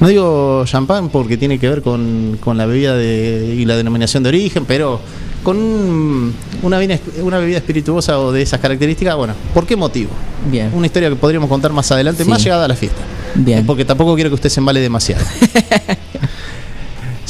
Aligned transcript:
no 0.00 0.08
digo 0.08 0.64
champán 0.64 1.10
porque 1.10 1.36
tiene 1.36 1.58
que 1.58 1.68
ver 1.68 1.82
con, 1.82 2.38
con 2.40 2.56
la 2.56 2.64
bebida 2.64 2.96
de, 2.96 3.54
y 3.58 3.66
la 3.66 3.76
denominación 3.76 4.22
de 4.22 4.30
origen, 4.30 4.64
pero 4.64 4.98
con 5.42 5.58
una, 6.62 6.78
una 7.22 7.38
bebida 7.38 7.58
espirituosa 7.58 8.18
o 8.18 8.32
de 8.32 8.42
esas 8.42 8.60
características, 8.60 9.14
bueno, 9.16 9.34
¿por 9.52 9.66
qué 9.66 9.76
motivo? 9.76 10.10
Bien. 10.50 10.70
Una 10.74 10.86
historia 10.86 11.10
que 11.10 11.16
podríamos 11.16 11.48
contar 11.50 11.72
más 11.72 11.90
adelante, 11.92 12.24
más 12.24 12.42
llegada 12.42 12.64
a 12.64 12.68
la 12.68 12.76
fiesta. 12.76 13.00
Porque 13.66 13.84
tampoco 13.84 14.14
quiero 14.14 14.30
que 14.30 14.34
usted 14.34 14.48
se 14.48 14.60
embale 14.60 14.80
demasiado. 14.80 15.24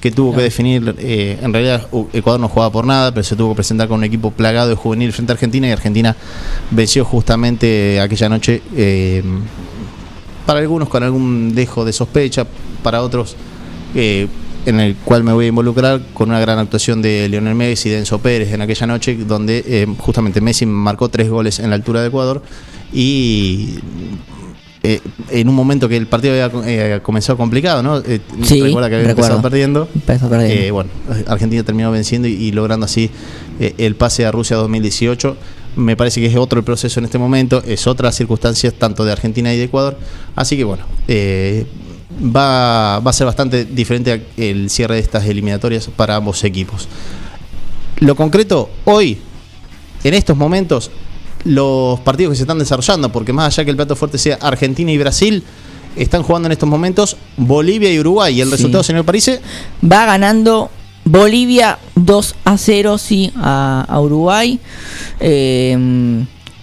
que 0.00 0.10
tuvo 0.10 0.34
que 0.34 0.42
definir, 0.42 0.94
eh, 0.98 1.38
en 1.40 1.52
realidad 1.52 1.88
Ecuador 2.12 2.40
no 2.40 2.48
jugaba 2.48 2.70
por 2.70 2.86
nada, 2.86 3.12
pero 3.12 3.24
se 3.24 3.34
tuvo 3.34 3.50
que 3.50 3.56
presentar 3.56 3.88
con 3.88 3.98
un 3.98 4.04
equipo 4.04 4.30
plagado 4.30 4.68
de 4.68 4.74
juvenil 4.74 5.12
frente 5.12 5.32
a 5.32 5.34
Argentina 5.34 5.66
y 5.68 5.70
Argentina 5.70 6.14
venció 6.70 7.04
justamente 7.04 8.00
aquella 8.00 8.28
noche, 8.28 8.62
eh, 8.74 9.22
para 10.44 10.60
algunos 10.60 10.88
con 10.88 11.02
algún 11.02 11.54
dejo 11.54 11.84
de 11.84 11.92
sospecha, 11.92 12.46
para 12.82 13.02
otros 13.02 13.36
eh, 13.94 14.28
en 14.66 14.80
el 14.80 14.96
cual 14.96 15.24
me 15.24 15.32
voy 15.32 15.46
a 15.46 15.48
involucrar 15.48 16.00
con 16.12 16.28
una 16.28 16.40
gran 16.40 16.58
actuación 16.58 17.00
de 17.00 17.28
Lionel 17.28 17.54
Messi 17.54 17.88
y 17.88 17.92
de 17.92 17.98
Enzo 17.98 18.18
Pérez 18.18 18.52
en 18.52 18.60
aquella 18.60 18.86
noche, 18.86 19.16
donde 19.16 19.88
justamente 19.98 20.40
Messi 20.40 20.66
marcó 20.66 21.08
tres 21.08 21.30
goles 21.30 21.60
en 21.60 21.70
la 21.70 21.76
altura 21.76 22.00
de 22.00 22.08
Ecuador 22.08 22.42
y 22.92 23.78
eh, 24.88 25.00
en 25.30 25.48
un 25.48 25.56
momento 25.56 25.88
que 25.88 25.96
el 25.96 26.06
partido 26.06 26.32
había 26.32 26.48
eh, 26.64 27.00
comenzado 27.02 27.36
complicado, 27.36 27.82
¿no? 27.82 27.98
Eh, 27.98 28.20
sí, 28.44 28.62
recuerda 28.62 28.88
que 28.88 28.94
había 28.94 29.10
empezado 29.10 29.42
perdiendo. 29.42 29.88
perdiendo. 30.06 30.74
bueno, 30.74 30.90
Argentina 31.26 31.64
terminó 31.64 31.90
venciendo 31.90 32.28
y, 32.28 32.52
logrando 32.52 32.86
así 32.86 33.10
el 33.58 33.96
pase 33.96 34.26
a 34.26 34.30
Rusia 34.30 34.56
2018. 34.58 35.36
Me 35.74 35.96
parece 35.96 36.20
que 36.20 36.28
es 36.28 36.36
otro 36.36 36.60
el 36.60 36.64
proceso 36.64 37.00
en 37.00 37.06
este 37.06 37.18
momento, 37.18 37.64
es 37.66 37.88
otra 37.88 38.12
circunstancia 38.12 38.70
tanto 38.70 39.04
de 39.04 39.10
Argentina 39.10 39.52
y 39.52 39.58
de 39.58 39.64
Ecuador. 39.64 39.98
Así 40.36 40.56
que 40.56 40.62
bueno, 40.62 40.84
va, 42.22 43.00
va 43.00 43.10
a 43.10 43.12
ser 43.12 43.26
bastante 43.26 43.64
diferente 43.64 44.24
el 44.36 44.70
cierre 44.70 44.94
de 44.94 45.00
estas 45.00 45.26
eliminatorias 45.26 45.90
para 45.96 46.14
ambos 46.14 46.44
equipos. 46.44 46.86
Lo 47.98 48.14
concreto, 48.14 48.70
hoy, 48.84 49.18
en 50.04 50.14
estos 50.14 50.36
momentos, 50.36 50.92
los 51.46 52.00
partidos 52.00 52.32
que 52.32 52.36
se 52.36 52.42
están 52.42 52.58
desarrollando, 52.58 53.10
porque 53.10 53.32
más 53.32 53.46
allá 53.46 53.64
que 53.64 53.70
el 53.70 53.76
plato 53.76 53.96
fuerte 53.96 54.18
sea 54.18 54.36
Argentina 54.40 54.90
y 54.90 54.98
Brasil, 54.98 55.42
están 55.96 56.22
jugando 56.22 56.46
en 56.46 56.52
estos 56.52 56.68
momentos 56.68 57.16
Bolivia 57.36 57.92
y 57.92 57.98
Uruguay. 57.98 58.36
¿Y 58.36 58.40
el 58.40 58.50
resultado, 58.50 58.82
señor 58.84 59.04
Parise? 59.04 59.40
Va 59.82 60.04
ganando 60.04 60.70
Bolivia 61.04 61.78
2 61.94 62.34
a 62.44 62.58
0, 62.58 62.98
sí, 62.98 63.32
a, 63.36 63.98
Uruguay. 64.00 64.58
Eh, 65.20 65.72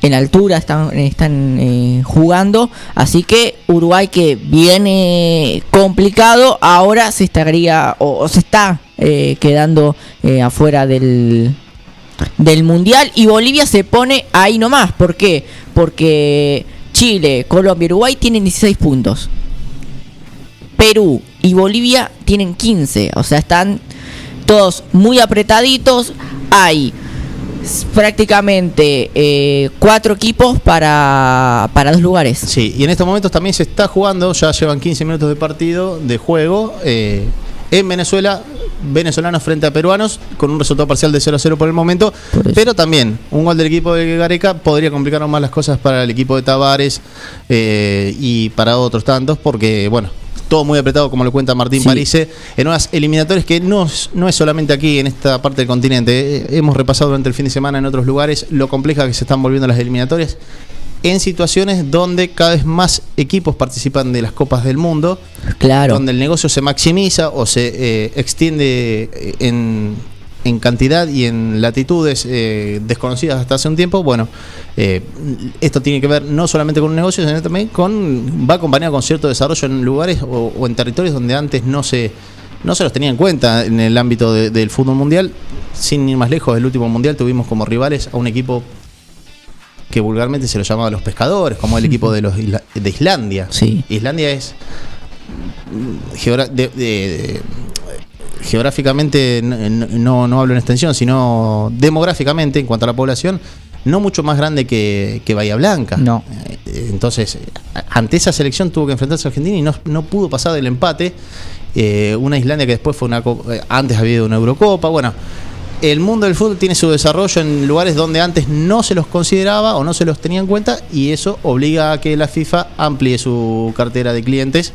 en 0.02 0.14
altura 0.14 0.58
están, 0.58 0.98
están 1.00 1.58
eh, 1.60 2.02
jugando. 2.04 2.70
Así 2.94 3.24
que 3.24 3.56
Uruguay 3.68 4.10
que 4.10 4.36
viene 4.36 5.64
complicado, 5.72 6.58
ahora 6.62 7.10
se 7.12 7.24
estaría 7.24 7.96
o, 8.00 8.28
se 8.28 8.40
está 8.40 8.82
eh, 8.98 9.38
quedando 9.40 9.96
afuera 10.42 10.86
del, 10.86 11.56
del 12.38 12.64
Mundial 12.64 13.12
y 13.16 13.26
Bolivia 13.26 13.66
se 13.66 13.84
pone 13.84 14.26
ahí 14.32 14.58
nomás. 14.58 14.92
¿Por 14.92 15.16
qué? 15.16 15.46
Porque 15.74 16.66
Chile, 16.94 17.46
Colombia 17.48 17.86
y 17.86 17.92
Uruguay 17.94 18.16
tienen 18.16 18.44
16 18.44 18.78
puntos. 18.78 19.30
Perú 20.78 21.22
y 21.42 21.54
Bolivia 21.54 22.12
tienen 22.26 22.56
15. 22.56 23.12
O 23.16 23.24
sea, 23.24 23.40
están 23.40 23.80
todos 24.46 24.84
muy 24.92 25.20
apretaditos. 25.20 26.14
Hay 26.50 26.94
prácticamente 27.94 29.10
eh, 29.16 29.70
cuatro 29.80 30.14
equipos 30.14 30.60
para, 30.60 31.70
para 31.74 31.92
dos 31.92 32.02
lugares. 32.02 32.40
Sí, 32.40 32.74
y 32.78 32.84
en 32.84 32.90
estos 32.90 33.08
momentos 33.08 33.32
también 33.32 33.54
se 33.54 33.64
está 33.64 33.88
jugando, 33.88 34.34
ya 34.34 34.52
llevan 34.52 34.80
15 34.80 35.06
minutos 35.06 35.30
de 35.30 35.36
partido, 35.36 36.00
de 36.00 36.18
juego. 36.18 36.74
Eh, 36.84 37.26
en 37.72 37.88
Venezuela, 37.88 38.44
venezolanos 38.92 39.42
frente 39.44 39.68
a 39.68 39.74
peruanos, 39.74 40.20
con 40.38 40.52
un 40.52 40.60
resultado 40.60 40.88
parcial 40.88 41.12
de 41.12 41.20
0 41.20 41.36
a 41.36 41.40
0 41.40 41.58
por 41.58 41.68
el 41.68 41.74
momento. 41.74 42.14
pero 42.54 42.74
también, 42.74 43.20
un 43.32 43.46
gol 43.46 43.58
del 43.58 43.68
equipo 43.68 43.94
de 43.94 44.18
Gareca 44.18 44.56
podría 44.56 44.92
complicar 44.92 45.26
más 45.28 45.42
las 45.42 45.52
cosas 45.52 45.78
para 45.78 46.04
el 46.04 46.10
equipo 46.10 46.36
de 46.36 46.42
Tavares 46.42 47.02
eh, 47.50 48.16
y 48.20 48.50
para 48.50 48.78
otros 48.78 49.04
tantos, 49.04 49.38
porque, 49.38 49.88
bueno, 49.88 50.10
todo 50.48 50.64
muy 50.64 50.78
apretado, 50.78 51.10
como 51.10 51.24
lo 51.24 51.32
cuenta 51.32 51.56
Martín 51.56 51.84
Parise, 51.84 52.30
en 52.58 52.68
unas 52.68 52.90
eliminatorias 52.92 53.46
que 53.46 53.60
no, 53.60 53.88
no 54.14 54.30
es 54.30 54.36
solamente 54.36 54.74
aquí, 54.74 55.00
en 55.00 55.08
esta 55.08 55.42
parte 55.42 55.62
del 55.62 55.68
continente. 55.68 56.38
Eh, 56.38 56.46
hemos 56.52 56.78
repasado 56.78 57.10
durante 57.10 57.30
el 57.30 57.34
fin 57.34 57.46
de 57.46 57.50
semana 57.50 57.80
en 57.80 57.86
otros 57.86 58.06
lugares 58.06 58.46
lo 58.52 58.68
compleja 58.68 59.08
que 59.08 59.14
se 59.14 59.24
están 59.24 59.42
volviendo 59.42 59.68
las 59.68 59.80
eliminatorias 59.80 60.38
en 61.04 61.20
situaciones 61.20 61.92
donde 61.92 62.32
cada 62.32 62.52
vez 62.52 62.66
más 62.66 63.02
equipos 63.18 63.56
participan 63.56 64.14
de 64.14 64.22
las 64.22 64.32
Copas 64.32 64.64
del 64.64 64.78
Mundo, 64.78 65.20
claro. 65.58 65.96
donde 65.96 66.14
el 66.14 66.20
negocio 66.20 66.48
se 66.48 66.62
maximiza 66.62 67.30
o 67.30 67.46
se 67.46 67.68
eh, 67.76 68.12
extiende 68.16 69.10
eh, 69.14 69.36
en, 69.40 69.96
en, 70.46 70.60
cantidad 70.60 71.06
y 71.10 71.26
en 71.26 71.62
latitudes 71.62 72.26
eh, 72.26 72.80
desconocidas 72.88 73.42
hasta 73.42 73.56
hace 73.56 73.68
un 73.68 73.76
tiempo. 73.76 74.02
Bueno, 74.02 74.30
esto 74.76 75.82
tiene 75.82 76.00
que 76.00 76.08
ver 76.08 76.24
no 76.24 76.48
solamente 76.48 76.80
con 76.80 76.90
un 76.90 76.96
negocio, 76.96 77.28
sino 77.28 77.42
también 77.42 77.68
con 77.68 78.50
va 78.50 78.56
acompañado 78.56 78.94
con 78.94 79.04
cierto 79.04 79.28
desarrollo 79.28 79.68
en 79.68 79.84
lugares 79.84 80.20
o, 80.24 80.66
en 80.66 80.74
territorios 80.74 81.14
donde 81.14 81.36
antes 81.36 81.64
no 81.64 81.84
se 81.84 82.12
no 82.64 82.76
se 82.76 82.84
los 82.84 82.94
tenía 82.94 83.10
en 83.10 83.18
cuenta 83.18 83.66
en 83.66 83.82
el 83.82 83.98
ámbito 83.98 84.34
del 84.34 84.70
fútbol 84.70 84.96
mundial. 84.96 85.34
Sin 85.74 86.08
ir 86.08 86.16
más 86.16 86.30
lejos, 86.30 86.56
el 86.58 86.66
último 86.66 86.88
mundial 86.88 87.18
tuvimos 87.18 87.46
como 87.46 87.66
rivales 87.66 88.10
a 88.14 88.16
un 88.16 88.26
equipo 88.26 88.64
que 89.94 90.02
vulgarmente 90.02 90.48
se 90.48 90.58
lo 90.58 90.64
llamaba 90.64 90.90
los 90.90 91.04
pescadores, 91.04 91.60
como 91.60 91.78
el 91.78 91.86
equipo 91.86 92.12
de 92.12 92.24
los 92.24 92.36
de 92.36 92.90
Islandia. 92.90 93.46
Sí. 93.52 93.84
Islandia 93.90 94.32
es 94.32 94.56
geográficamente 98.42 99.42
no, 99.44 100.28
no, 100.28 100.42
hablo 100.42 100.54
en 100.54 100.58
extensión, 100.58 100.96
sino 100.96 101.72
demográficamente 101.78 102.60
en 102.60 102.66
cuanto 102.66 102.86
a 102.86 102.88
la 102.88 102.96
población, 102.96 103.40
no 103.86 104.00
mucho 104.00 104.24
más 104.24 104.36
grande 104.36 104.66
que, 104.66 105.34
Bahía 105.36 105.58
Blanca. 105.58 105.96
No. 105.98 106.24
Eh, 106.66 106.88
entonces, 106.90 107.38
ante 107.92 108.18
esa 108.18 108.32
selección 108.32 108.72
tuvo 108.72 108.88
que 108.88 108.94
enfrentarse 108.94 109.28
a 109.28 109.30
Argentina 109.30 109.56
y 109.56 109.62
no, 109.62 109.76
no 109.86 110.02
pudo 110.02 110.28
pasar 110.28 110.54
del 110.54 110.66
empate. 110.66 111.14
Eh, 111.76 112.18
una 112.20 112.40
Islandia 112.40 112.66
que 112.66 112.74
después 112.74 112.98
fue 112.98 113.08
una 113.08 113.20
eh, 113.20 113.62
antes 113.70 113.96
había 113.96 114.14
ido 114.14 114.26
una 114.26 114.38
Eurocopa. 114.38 114.90
Bueno, 114.90 115.14
el 115.84 116.00
mundo 116.00 116.26
del 116.26 116.36
fútbol 116.36 116.56
tiene 116.56 116.76
su 116.76 116.90
desarrollo 116.90 117.42
en 117.42 117.68
lugares 117.68 117.96
donde 117.96 118.22
antes 118.22 118.48
no 118.48 118.84
se 118.84 118.96
los 118.96 119.06
consideraba 119.06 119.76
o 119.76 119.84
no 119.84 119.94
se 119.94 120.06
los 120.06 120.18
tenía 120.18 120.40
en 120.40 120.48
cuenta 120.48 120.80
y 120.94 121.12
eso 121.12 121.40
obliga 121.44 121.92
a 121.92 122.00
que 122.00 122.16
la 122.16 122.30
FIFA 122.30 122.68
amplíe 122.78 123.18
su 123.18 123.74
cartera 123.76 124.14
de 124.14 124.24
clientes 124.24 124.72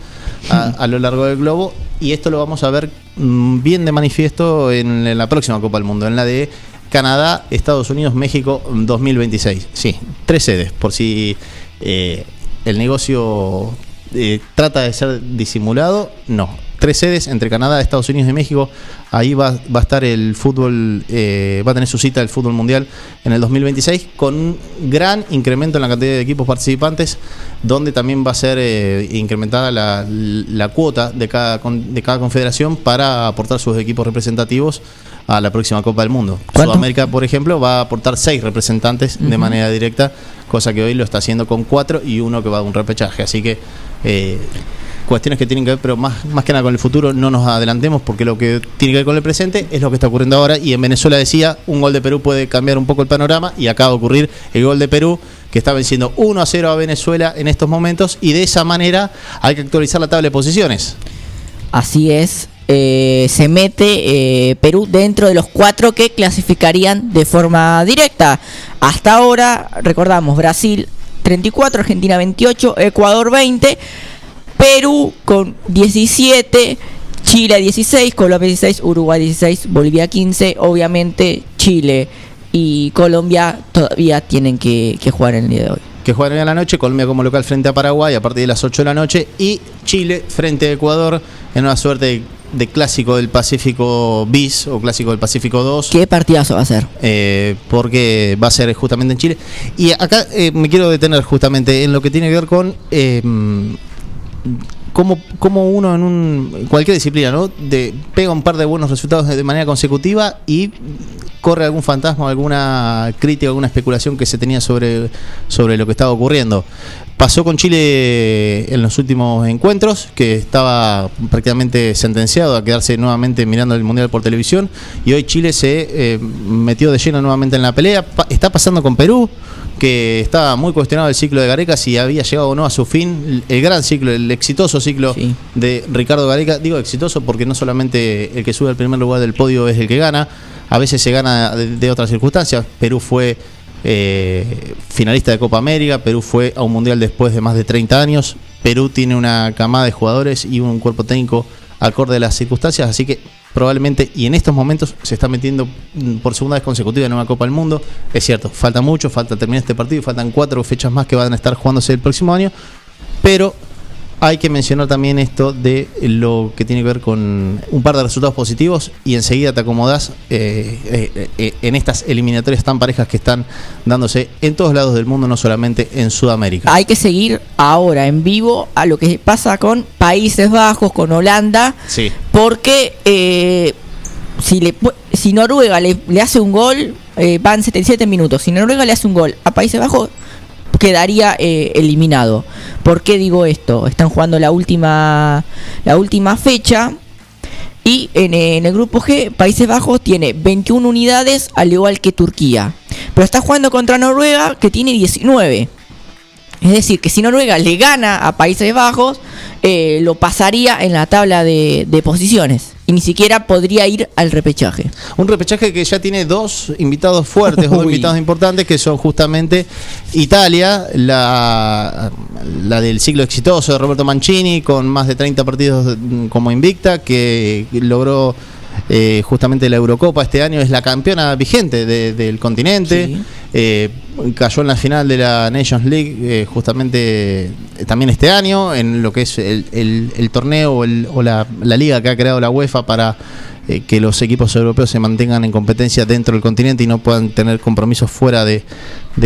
a, 0.51 0.87
lo 0.87 0.99
largo 0.99 1.25
del 1.25 1.39
globo 1.39 1.73
y 1.99 2.13
esto 2.13 2.29
lo 2.29 2.39
vamos 2.39 2.63
a 2.63 2.69
ver 2.69 2.91
mm, 3.17 3.63
bien 3.63 3.87
de 3.87 3.93
manifiesto 3.93 4.71
en, 4.71 5.17
la 5.17 5.31
próxima 5.31 5.59
Copa 5.63 5.79
del 5.79 5.85
Mundo, 5.85 6.07
en 6.07 6.15
la 6.15 6.27
de 6.27 6.51
Canadá, 6.91 7.47
Estados 7.51 7.89
Unidos, 7.89 8.15
México 8.15 8.63
2026. 8.71 9.69
Sí, 9.73 9.97
tres 10.27 10.43
sedes, 10.43 10.73
por 10.73 10.93
si 10.93 11.39
eh, 11.81 12.27
el 12.67 12.77
negocio 12.77 13.71
eh, 14.15 14.41
trata 14.55 14.83
de 14.83 14.93
ser 14.93 15.23
disimulado, 15.23 16.13
no 16.27 16.68
tres 16.79 16.99
sedes 16.99 17.27
entre 17.27 17.51
Canadá, 17.51 17.81
Estados 17.81 18.09
Unidos 18.09 18.31
y 18.31 18.33
México. 18.33 18.71
Ahí 19.11 19.35
va, 19.35 19.59
va 19.75 19.81
a 19.81 19.83
estar 19.83 20.05
el 20.05 20.35
fútbol, 20.35 21.05
eh, 21.09 21.63
va 21.67 21.73
a 21.73 21.75
tener 21.75 21.89
su 21.89 21.99
cita 21.99 22.21
el 22.21 22.29
fútbol 22.29 22.53
mundial 22.53 22.87
en 23.25 23.33
el 23.33 23.41
2026 23.41 24.09
con 24.17 24.35
un 24.35 24.59
gran 24.91 25.25
incremento 25.31 25.79
en 25.79 25.83
la 25.83 25.89
cantidad 25.89 26.13
de 26.13 26.21
equipos 26.21 26.47
participantes, 26.47 27.19
donde 27.63 27.93
también 27.93 28.25
va 28.27 28.33
a 28.33 28.35
ser 28.35 28.59
eh, 28.61 29.09
incrementada 29.11 29.71
la, 29.71 30.69
cuota 30.75 31.11
de 31.11 31.29
cada, 31.29 31.59
de 31.59 32.03
cada 32.03 32.19
confederación 32.19 32.77
para 32.77 33.27
aportar 33.27 33.59
sus 33.59 33.77
equipos 33.79 34.07
representativos 34.07 34.83
a 35.29 35.43
la 35.43 35.53
próxima 35.53 35.83
Copa 35.83 36.03
del 36.03 36.11
Mundo. 36.11 36.39
Sudamérica, 36.55 37.07
por 37.07 37.23
ejemplo, 37.23 37.61
va 37.61 37.79
a 37.79 37.81
aportar 37.83 38.17
seis 38.17 38.43
representantes 38.43 39.19
de 39.21 39.39
manera 39.39 39.69
directa, 39.69 40.11
cosa 40.51 40.73
que 40.73 40.83
hoy 40.83 40.95
lo 40.95 41.05
está 41.05 41.19
haciendo 41.19 41.47
con 41.47 41.65
cuatro 41.65 42.01
y 42.03 42.21
uno 42.21 42.43
que 42.43 42.49
va 42.49 42.59
a 42.59 42.63
un 42.63 42.73
repechaje. 42.73 43.23
Así 43.23 43.43
que 43.43 43.59
eh, 44.05 44.39
cuestiones 45.09 45.39
que 45.39 45.47
tienen 45.47 45.65
que 45.65 45.73
ver, 45.73 45.79
pero 45.81 45.97
más, 45.97 46.25
más 46.27 46.45
que 46.45 46.53
nada 46.53 46.63
con 46.63 46.75
el 46.75 46.79
futuro, 46.79 47.13
no 47.13 47.31
nos 47.31 47.47
adelantemos 47.49 48.03
porque 48.03 48.25
lo 48.25 48.37
que 48.37 48.61
tiene 48.77 48.93
que 48.93 48.99
ver 48.99 49.05
con 49.05 49.17
el 49.17 49.23
presente 49.23 49.67
es 49.71 49.81
lo 49.81 49.91
que 49.91 49.97
está 49.97 50.07
ocurriendo 50.07 50.37
ahora. 50.37 50.59
Y 50.59 50.75
en 50.75 50.81
Venezuela 50.81 51.17
decía, 51.17 51.59
un 51.67 51.81
gol 51.81 51.93
de 51.93 52.01
Perú 52.01 52.21
puede 52.21 52.47
cambiar 52.47 52.79
un 52.79 52.87
poco 52.87 53.03
el 53.03 53.09
panorama 53.09 53.55
y 53.57 53.67
acaba 53.67 53.91
de 53.91 53.97
ocurrir 53.97 54.31
el 54.53 54.65
gol 54.65 54.79
de 54.79 54.87
Perú 54.87 55.19
que 55.51 55.59
está 55.59 55.73
venciendo 55.73 56.13
1 56.17 56.41
a 56.41 56.47
0 56.47 56.71
a 56.71 56.77
Venezuela 56.77 57.33
en 57.37 57.49
estos 57.49 57.69
momentos 57.69 58.19
y 58.21 58.33
de 58.33 58.43
esa 58.43 58.65
manera 58.65 59.11
hay 59.41 59.55
que 59.55 59.63
actualizar 59.63 60.01
la 60.01 60.09
tabla 60.09 60.27
de 60.27 60.31
posiciones. 60.31 60.97
Así 61.73 62.11
es, 62.11 62.49
eh, 62.67 63.27
se 63.31 63.49
mete 63.49 64.51
eh, 64.51 64.57
Perú 64.57 64.87
dentro 64.91 65.27
de 65.27 65.35
los 65.35 65.49
cuatro 65.49 65.93
que 65.93 66.11
clasificarían 66.11 67.13
de 67.13 67.25
forma 67.25 67.83
directa. 67.85 68.39
Hasta 68.81 69.15
ahora, 69.15 69.71
recordamos, 69.83 70.37
Brasil 70.37 70.87
34, 71.23 71.81
Argentina 71.81 72.19
28, 72.19 72.75
Ecuador 72.79 73.31
20. 73.31 73.79
Perú 74.59 75.13
con 75.25 75.55
17, 75.69 76.77
Chile 77.23 77.59
16, 77.59 78.15
Colombia 78.15 78.49
16, 78.49 78.81
Uruguay 78.83 79.21
16, 79.21 79.69
Bolivia 79.71 80.09
15, 80.09 80.57
obviamente 80.59 81.43
Chile 81.57 82.09
y 82.53 82.91
Colombia 82.93 83.61
todavía 83.73 84.21
tienen 84.21 84.59
que, 84.59 84.99
jugar 85.11 85.35
en 85.35 85.45
el 85.45 85.51
día 85.51 85.63
de 85.65 85.71
hoy. 85.71 85.79
Que 86.05 86.13
juegan 86.13 86.39
en 86.39 86.47
la 86.47 86.55
noche, 86.55 86.79
Colombia 86.79 87.07
como 87.07 87.23
local 87.23 87.45
frente 87.45 87.69
a 87.69 87.75
Paraguay 87.75 88.15
a 88.15 88.23
partir 88.23 88.43
de 88.43 88.47
las 88.47 88.65
8 88.65 88.83
de 88.83 88.85
la 88.87 88.95
noche 88.95 89.29
y 89.39 89.61
Chile 89.85 90.25
frente 90.27 90.69
a 90.69 90.73
Ecuador 90.73 91.21
en 91.55 91.65
una 91.65 91.77
suerte 91.77 92.23
de, 92.53 92.67
clásico 92.67 93.17
del 93.17 93.29
Pacífico 93.29 94.27
bis 94.27 94.67
o 94.67 94.81
clásico 94.81 95.11
del 95.11 95.19
Pacífico 95.19 95.63
2. 95.63 95.91
¿Qué 95.91 96.07
partidazo 96.07 96.55
va 96.55 96.63
a 96.63 96.65
ser? 96.65 96.87
Eh, 97.03 97.57
porque 97.69 98.39
va 98.43 98.49
a 98.49 98.51
ser 98.51 98.73
justamente 98.73 99.13
en 99.13 99.19
Chile. 99.19 99.39
Y 99.77 99.93
acá 99.93 100.27
eh, 100.33 100.51
me 100.53 100.71
quiero 100.71 100.89
detener 100.89 101.23
justamente 101.23 101.85
en 101.85 101.93
lo 101.93 102.01
que 102.01 102.11
tiene 102.11 102.29
que 102.29 102.35
ver 102.35 102.47
con 102.47 102.75
eh, 102.91 103.21
como, 104.93 105.71
uno 105.71 105.95
en 105.95 106.03
un, 106.03 106.67
cualquier 106.69 106.97
disciplina, 106.97 107.31
¿no? 107.31 107.49
De, 107.49 107.95
pega 108.15 108.33
un 108.33 108.43
par 108.43 108.57
de 108.57 108.65
buenos 108.65 108.91
resultados 108.91 109.29
de 109.29 109.45
manera 109.45 109.65
consecutiva 109.65 110.39
y 110.47 110.73
corre 111.41 111.65
algún 111.65 111.83
fantasma, 111.83 112.29
alguna 112.29 113.13
crítica, 113.19 113.49
alguna 113.49 113.69
especulación 113.69 114.17
que 114.17 114.27
se 114.27 114.39
tenía 114.39 114.61
sobre, 114.61 115.11
sobre 115.47 115.77
lo 115.77 115.87
que 115.87 115.93
estaba 115.93 116.11
ocurriendo. 116.11 116.65
Pasó 117.19 117.43
con 117.43 117.57
Chile 117.57 118.73
en 118.73 118.81
los 118.81 118.97
últimos 118.97 119.47
encuentros, 119.49 120.09
que 120.15 120.37
estaba 120.37 121.11
prácticamente 121.31 121.97
sentenciado 121.97 122.57
a 122.57 122.63
quedarse 122.63 122.97
nuevamente 122.97 123.45
mirando 123.45 123.75
el 123.75 123.83
Mundial 123.83 124.09
por 124.09 124.23
televisión, 124.23 124.71
y 125.05 125.15
hoy 125.15 125.25
Chile 125.25 125.53
se 125.53 125.89
eh, 125.91 126.19
metió 126.19 126.93
de 126.93 126.99
lleno 126.99 127.21
nuevamente 127.21 127.57
en 127.57 127.63
la 127.63 127.73
pelea. 127.73 128.07
está 128.31 128.51
pasando 128.51 128.85
con 128.85 128.95
Perú, 128.95 129.29
que 129.81 130.21
estaba 130.21 130.57
muy 130.57 130.73
cuestionado 130.73 131.09
el 131.09 131.15
ciclo 131.17 131.41
de 131.41 131.49
Gareca 131.49 131.77
si 131.77 131.97
había 131.99 132.23
llegado 132.23 132.51
o 132.51 132.55
no 132.55 132.65
a 132.65 132.71
su 132.71 132.85
fin 132.85 133.43
el 133.49 133.63
gran 133.63 133.83
ciclo, 133.83 134.13
el 134.13 134.31
exitoso 134.31 134.81
ciclo 134.81 135.15
de 135.55 135.85
Ricardo 135.93 136.27
Gareca. 136.29 136.59
Digo 136.59 136.79
exitoso 136.79 137.21
porque 137.21 137.47
no 137.47 137.55
solamente 137.55 138.39
el 138.39 138.45
que 138.45 138.53
sube 138.53 138.69
al 138.71 138.77
primer 138.77 138.99
lugar 138.99 139.21
del 139.21 139.35
podio 139.35 139.69
es 139.69 139.79
el 139.79 139.89
que 139.89 139.97
gana, 139.97 140.29
a 140.69 140.79
veces 140.79 141.01
se 141.01 141.11
gana 141.11 141.55
de, 141.57 141.91
otras 141.91 142.11
circunstancias. 142.11 142.65
Perú 142.79 143.01
fue 143.01 143.37
eh, 143.85 144.75
finalista 144.89 145.31
de 145.31 145.39
Copa 145.39 145.59
América, 145.59 145.99
Perú 145.99 146.23
fue 146.23 146.53
a 146.57 146.63
un 146.63 146.73
mundial 146.73 146.99
después 146.99 147.35
de 147.35 147.41
más 147.41 147.55
de 147.55 147.65
30 147.65 148.01
años, 148.01 148.37
Perú 148.63 148.89
tiene 148.89 149.17
una 149.17 149.53
camada 149.57 149.85
de 149.85 149.93
jugadores 149.93 150.45
y 150.45 150.61
un 150.61 150.81
cuerpo 150.81 151.05
técnico 151.05 151.47
acorde 151.81 152.17
a 152.17 152.21
las 152.21 152.35
circunstancias, 152.35 152.89
así 152.89 153.07
que 153.07 153.21
probablemente 153.55 154.11
y 154.15 154.27
en 154.27 154.35
estos 154.35 154.55
momentos 154.55 154.95
se 155.03 155.15
está 155.15 155.29
metiendo 155.29 155.67
mm, 155.95 156.17
por 156.17 156.35
segunda 156.35 156.57
vez 156.57 156.63
consecutiva 156.63 157.07
en 157.07 157.13
una 157.13 157.27
Copa 157.27 157.45
del 157.45 157.53
Mundo. 157.53 157.81
Es 158.13 158.25
cierto, 158.25 158.49
falta 158.49 158.81
mucho, 158.81 159.11
falta 159.11 159.37
terminar 159.37 159.63
este 159.63 159.75
partido, 159.75 160.03
faltan 160.03 160.31
cuatro 160.31 160.63
fechas 160.65 160.93
más 160.93 161.07
que 161.07 161.17
van 161.17 161.33
a 161.33 161.37
estar 161.37 161.55
jugándose 161.55 161.93
el 161.93 161.99
próximo 161.99 162.35
año, 162.35 162.53
pero 163.23 163.55
hay 164.21 164.39
que 164.39 164.51
mencionar 164.51 164.89
también 164.89 165.19
esto 165.19 165.53
de 165.53 165.89
lo 166.03 166.53
que 166.57 166.65
tiene 166.65 166.83
que 166.83 166.87
ver 166.87 167.01
con 167.01 167.61
un 167.71 167.83
par 167.83 167.97
de 167.97 168.03
resultados 168.03 168.35
positivos 168.35 168.91
y 169.05 169.15
enseguida 169.15 169.53
te 169.53 169.61
acomodas 169.61 170.13
eh, 170.29 170.79
eh, 170.87 171.29
eh, 171.39 171.55
en 171.63 171.77
estas 171.77 172.05
eliminatorias 172.09 172.65
tan 172.65 172.79
parejas 172.79 173.07
que 173.07 173.17
están 173.17 173.45
dándose 173.85 174.29
en 174.41 174.57
todos 174.57 174.75
lados 174.75 174.95
del 174.95 175.07
mundo, 175.07 175.29
no 175.29 175.37
solamente 175.37 175.89
en 175.95 176.11
Sudamérica. 176.11 176.73
Hay 176.73 176.85
que 176.85 176.97
seguir 176.97 177.41
ahora 177.57 178.07
en 178.07 178.25
vivo 178.25 178.69
a 178.75 178.87
lo 178.87 178.99
que 178.99 179.19
pasa 179.19 179.57
con 179.59 179.85
Países 179.99 180.51
Bajos, 180.51 180.93
con 180.93 181.13
Holanda, 181.13 181.75
sí. 181.87 182.11
porque 182.33 183.75
si, 184.43 184.61
le, 184.61 184.75
si 185.13 185.33
Noruega 185.33 185.81
le, 185.81 185.97
le 186.09 186.21
hace 186.21 186.41
un 186.41 186.51
gol, 186.51 186.95
van 187.41 187.63
77 187.63 188.07
minutos, 188.07 188.43
si 188.43 188.51
Noruega 188.51 188.85
le 188.85 188.93
hace 188.93 189.07
un 189.07 189.15
gol 189.15 189.37
a 189.45 189.53
Países 189.53 189.81
Bajos, 189.81 190.11
quedaría 190.79 191.37
eh, 191.39 191.73
eliminado. 191.75 192.45
¿Por 192.83 193.03
qué 193.03 193.19
digo 193.19 193.47
esto? 193.47 193.87
Están 193.87 194.09
jugando 194.09 194.39
la 194.39 194.51
última, 194.51 195.45
la 195.85 195.97
última 195.97 196.37
fecha. 196.37 196.93
Y 197.85 198.11
en, 198.13 198.35
el 198.35 198.73
grupo 198.75 199.01
G, 199.01 199.33
Países 199.33 199.67
Bajos 199.67 200.01
tiene 200.03 200.35
21 200.35 200.87
unidades, 200.87 201.51
al 201.55 201.73
igual 201.73 202.01
que 202.01 202.13
Turquía. 202.13 202.75
Pero 203.15 203.25
está 203.25 203.41
jugando 203.41 203.71
contra 203.71 203.97
Noruega, 203.97 204.57
que 204.57 204.71
tiene 204.71 204.93
19. 204.93 205.69
Es 206.61 206.73
decir, 206.73 207.01
que 207.01 207.09
si 207.09 207.23
Noruega 207.23 207.59
le 207.59 207.77
gana 207.77 208.27
a 208.27 208.37
Países 208.37 208.75
Bajos, 208.75 209.21
eh, 209.63 210.01
lo 210.03 210.15
pasaría 210.15 210.79
en 210.85 210.93
la 210.93 211.07
tabla 211.07 211.45
de, 211.45 211.87
posiciones 212.05 212.73
y 212.87 212.93
ni 212.93 213.01
siquiera 213.01 213.47
podría 213.47 213.87
ir 213.87 214.09
al 214.17 214.31
repechaje. 214.31 214.91
Un 215.17 215.29
repechaje 215.29 215.73
que 215.73 215.85
ya 215.85 216.01
tiene 216.01 216.25
dos 216.25 216.73
invitados 216.79 217.29
fuertes, 217.29 217.69
dos 217.69 217.85
invitados 217.85 218.17
importantes, 218.19 218.67
que 218.67 218.79
son 218.79 218.97
justamente 218.97 219.67
Italia, 220.15 220.87
la, 220.95 222.11
la 222.65 222.81
del 222.81 223.01
siglo 223.01 223.23
exitoso 223.23 223.73
de 223.73 223.79
Roberto 223.79 224.05
Mancini, 224.05 224.63
con 224.63 224.89
más 224.89 225.07
de 225.07 225.17
30 225.17 225.45
partidos 225.45 225.97
como 226.29 226.51
invicta, 226.51 226.99
que 227.03 227.67
logró 227.73 228.35
eh, 228.89 229.23
justamente 229.25 229.69
la 229.69 229.77
Eurocopa 229.77 230.23
este 230.23 230.43
año, 230.43 230.61
es 230.61 230.71
la 230.71 230.83
campeona 230.83 231.35
vigente 231.35 231.85
del 231.87 232.39
continente. 232.39 233.19
Eh, 233.53 233.91
cayó 234.35 234.63
en 234.63 234.69
la 234.69 234.77
final 234.77 235.09
de 235.09 235.19
la 235.19 235.51
Nations 235.51 235.85
League 235.85 236.17
eh, 236.21 236.47
justamente 236.47 237.51
también 237.87 238.11
este 238.11 238.31
año, 238.31 238.75
en 238.75 239.03
lo 239.03 239.13
que 239.13 239.23
es 239.23 239.39
el, 239.39 240.31
torneo 240.33 240.79
o, 240.79 241.23
la, 241.23 241.47
liga 241.63 242.01
que 242.01 242.09
ha 242.09 242.17
creado 242.17 242.41
la 242.41 242.51
UEFA 242.51 242.85
para 242.85 243.17
que 243.87 244.01
los 244.01 244.23
equipos 244.23 244.57
europeos 244.57 244.89
se 244.89 244.99
mantengan 244.99 245.45
en 245.45 245.53
competencia 245.53 246.07
dentro 246.07 246.33
del 246.33 246.41
continente 246.41 246.85
y 246.85 246.87
no 246.87 246.99
puedan 246.99 247.29
tener 247.29 247.61
compromisos 247.61 248.11
fuera 248.11 248.47
de, 248.47 248.63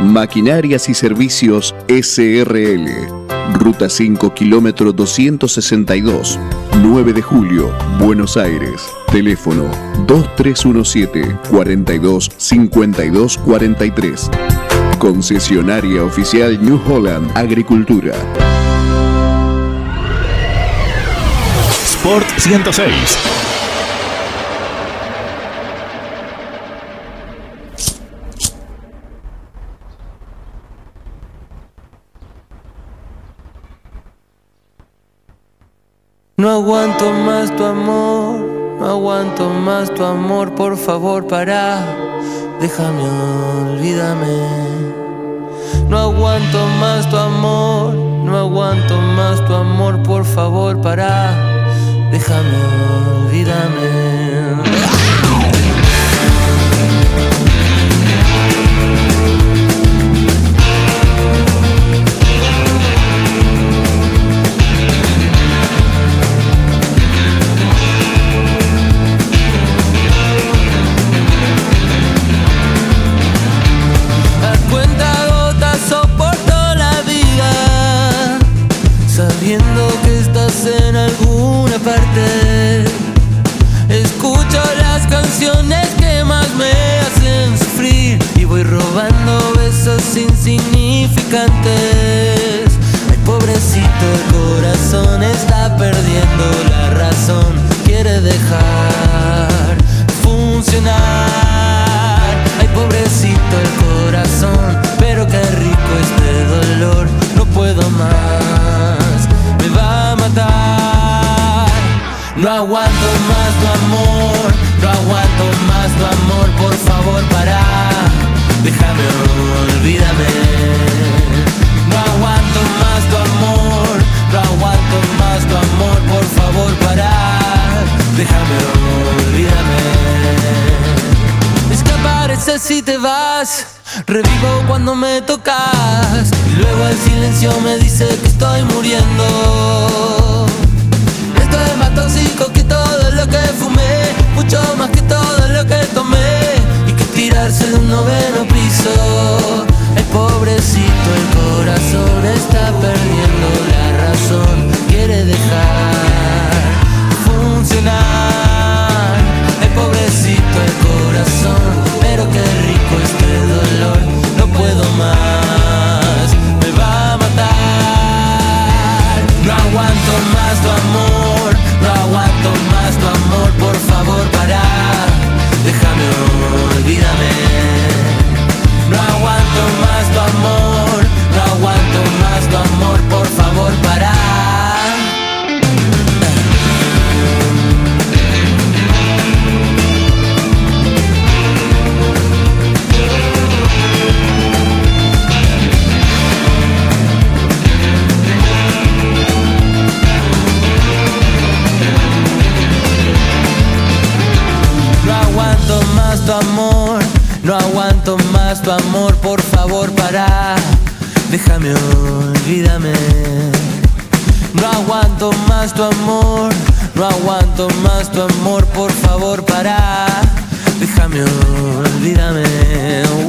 Maquinarias 0.00 0.88
y 0.88 0.94
Servicios 0.94 1.74
SRL. 1.88 2.86
Ruta 3.54 3.88
5, 3.88 4.34
kilómetro 4.34 4.92
262, 4.92 6.38
9 6.82 7.12
de 7.12 7.22
julio, 7.22 7.72
Buenos 7.98 8.36
Aires. 8.36 8.82
Teléfono 9.12 9.64
2317 10.06 11.36
42 11.50 12.30
52 12.36 13.38
43. 13.38 14.30
Concesionaria 14.98 16.04
oficial 16.04 16.62
New 16.64 16.80
Holland 16.86 17.30
Agricultura. 17.36 18.14
Sport 21.84 22.26
106. 22.38 23.29
No 36.40 36.48
aguanto 36.48 37.12
más 37.12 37.54
tu 37.54 37.62
amor, 37.66 38.40
no 38.80 38.86
aguanto 38.86 39.50
más 39.50 39.92
tu 39.94 40.02
amor, 40.02 40.54
por 40.54 40.78
favor 40.78 41.26
para, 41.26 41.84
déjame, 42.58 43.02
olvídame. 43.74 44.38
No 45.90 45.98
aguanto 45.98 46.66
más 46.80 47.10
tu 47.10 47.18
amor, 47.18 47.92
no 47.92 48.38
aguanto 48.38 48.96
más 49.18 49.44
tu 49.44 49.54
amor, 49.54 50.02
por 50.02 50.24
favor 50.24 50.80
para, 50.80 51.30
déjame, 52.10 52.56
olvídame. 53.26 54.69
Escucho 83.88 84.62
las 84.78 85.04
canciones 85.08 85.88
que 85.98 86.22
más 86.22 86.48
me 86.54 86.70
hacen 87.00 87.58
sufrir 87.58 88.16
y 88.36 88.44
voy 88.44 88.62
robando 88.62 89.52
besos 89.56 90.16
insignificantes. 90.16 92.70
Ay, 93.10 93.18
pobrecito, 93.26 94.06
el 94.14 94.22
corazón 94.32 95.24
está 95.24 95.76
perdiendo 95.76 96.44
la 96.70 96.90
razón, 96.90 97.52
quiere 97.84 98.20
dejar 98.20 99.76
funcionar. 100.22 101.19
Olvídame. 119.62 120.30
No 121.88 121.96
aguanto 121.98 122.60
más 122.80 123.02
tu 123.10 123.16
amor, 123.16 123.94
no 124.32 124.38
aguanto 124.38 124.96
más 125.18 125.40
tu 125.48 125.54
amor, 125.56 125.98
por 126.12 126.24
favor 126.38 126.72
para, 126.84 127.10
déjame, 128.16 128.56
olvídame. 129.26 129.82
Es 131.72 131.82
que 131.82 131.92
apareces 131.92 132.62
si 132.62 132.82
te 132.82 132.96
vas. 132.98 133.66
Revivo 134.06 134.62
cuando 134.68 134.94
me 134.94 135.20
tocas. 135.22 136.30
Y 136.50 136.56
luego 136.56 136.86
el 136.86 136.96
silencio 136.96 137.60
me 137.60 137.76
dice 137.78 138.06
que 138.06 138.28
estoy 138.28 138.62
muriendo. 138.64 140.46
Esto 141.42 141.60
es 141.60 141.76
más 141.76 141.94
tóxico 141.94 142.52
que 142.52 142.62
todo 142.62 143.10
lo 143.12 143.26
que 143.26 143.38
fumé. 143.58 144.14
Mucho 144.34 144.60
más 144.78 144.90
que 144.90 145.02
todo 145.02 145.48
lo 145.48 145.66
que 145.66 145.84
tomé. 145.92 146.40
Tirarse 147.20 147.66
de 147.66 147.74
un 147.76 147.86
noveno 147.86 148.48
piso. 148.48 149.66
El 149.94 150.04
pobrecito, 150.04 151.08
el 151.20 151.26
corazón 151.36 152.24
está 152.24 152.72
perdiendo 152.80 153.48
la 153.72 153.84
razón. 154.06 154.56
Quiere 154.88 155.26
dejar 155.26 156.62
funcionar. 157.26 159.18
El 159.60 159.68
pobrecito, 159.80 160.56
el 160.64 160.74
corazón. 160.88 161.60
Pero 162.00 162.22
qué 162.30 162.42
rico 162.68 162.94
este 163.04 163.30
dolor. 163.54 163.98
No 164.38 164.46
puedo 164.46 164.84
más. 164.92 166.26
Me 166.62 166.70
va 166.80 167.12
a 167.12 167.16
matar. 167.18 167.80
más 170.32 170.56
tu 170.62 170.68
amor, 170.82 171.50
no 171.82 171.88
aguanto 172.02 172.50
más 172.72 172.92
tu 172.96 173.06
amor, 173.06 173.50
por 173.58 173.76
favor 173.76 174.24
para, 174.32 174.62
déjame, 175.64 176.08
olvídame. 176.76 177.69
Tu 208.70 208.84
amor, 208.86 209.16
por 209.16 209.42
favor 209.42 209.90
para, 209.92 210.54
déjame, 211.30 211.74
olvídame. 211.74 212.92
No 214.54 214.66
aguanto 214.68 215.32
más 215.48 215.74
tu 215.74 215.82
amor, 215.82 216.52
no 216.94 217.04
aguanto 217.04 217.68
más 217.82 218.12
tu 218.12 218.22
amor, 218.22 218.64
por 218.66 218.92
favor 218.92 219.44
para, 219.44 220.06
déjame, 220.78 221.24
olvídame. 221.84 223.19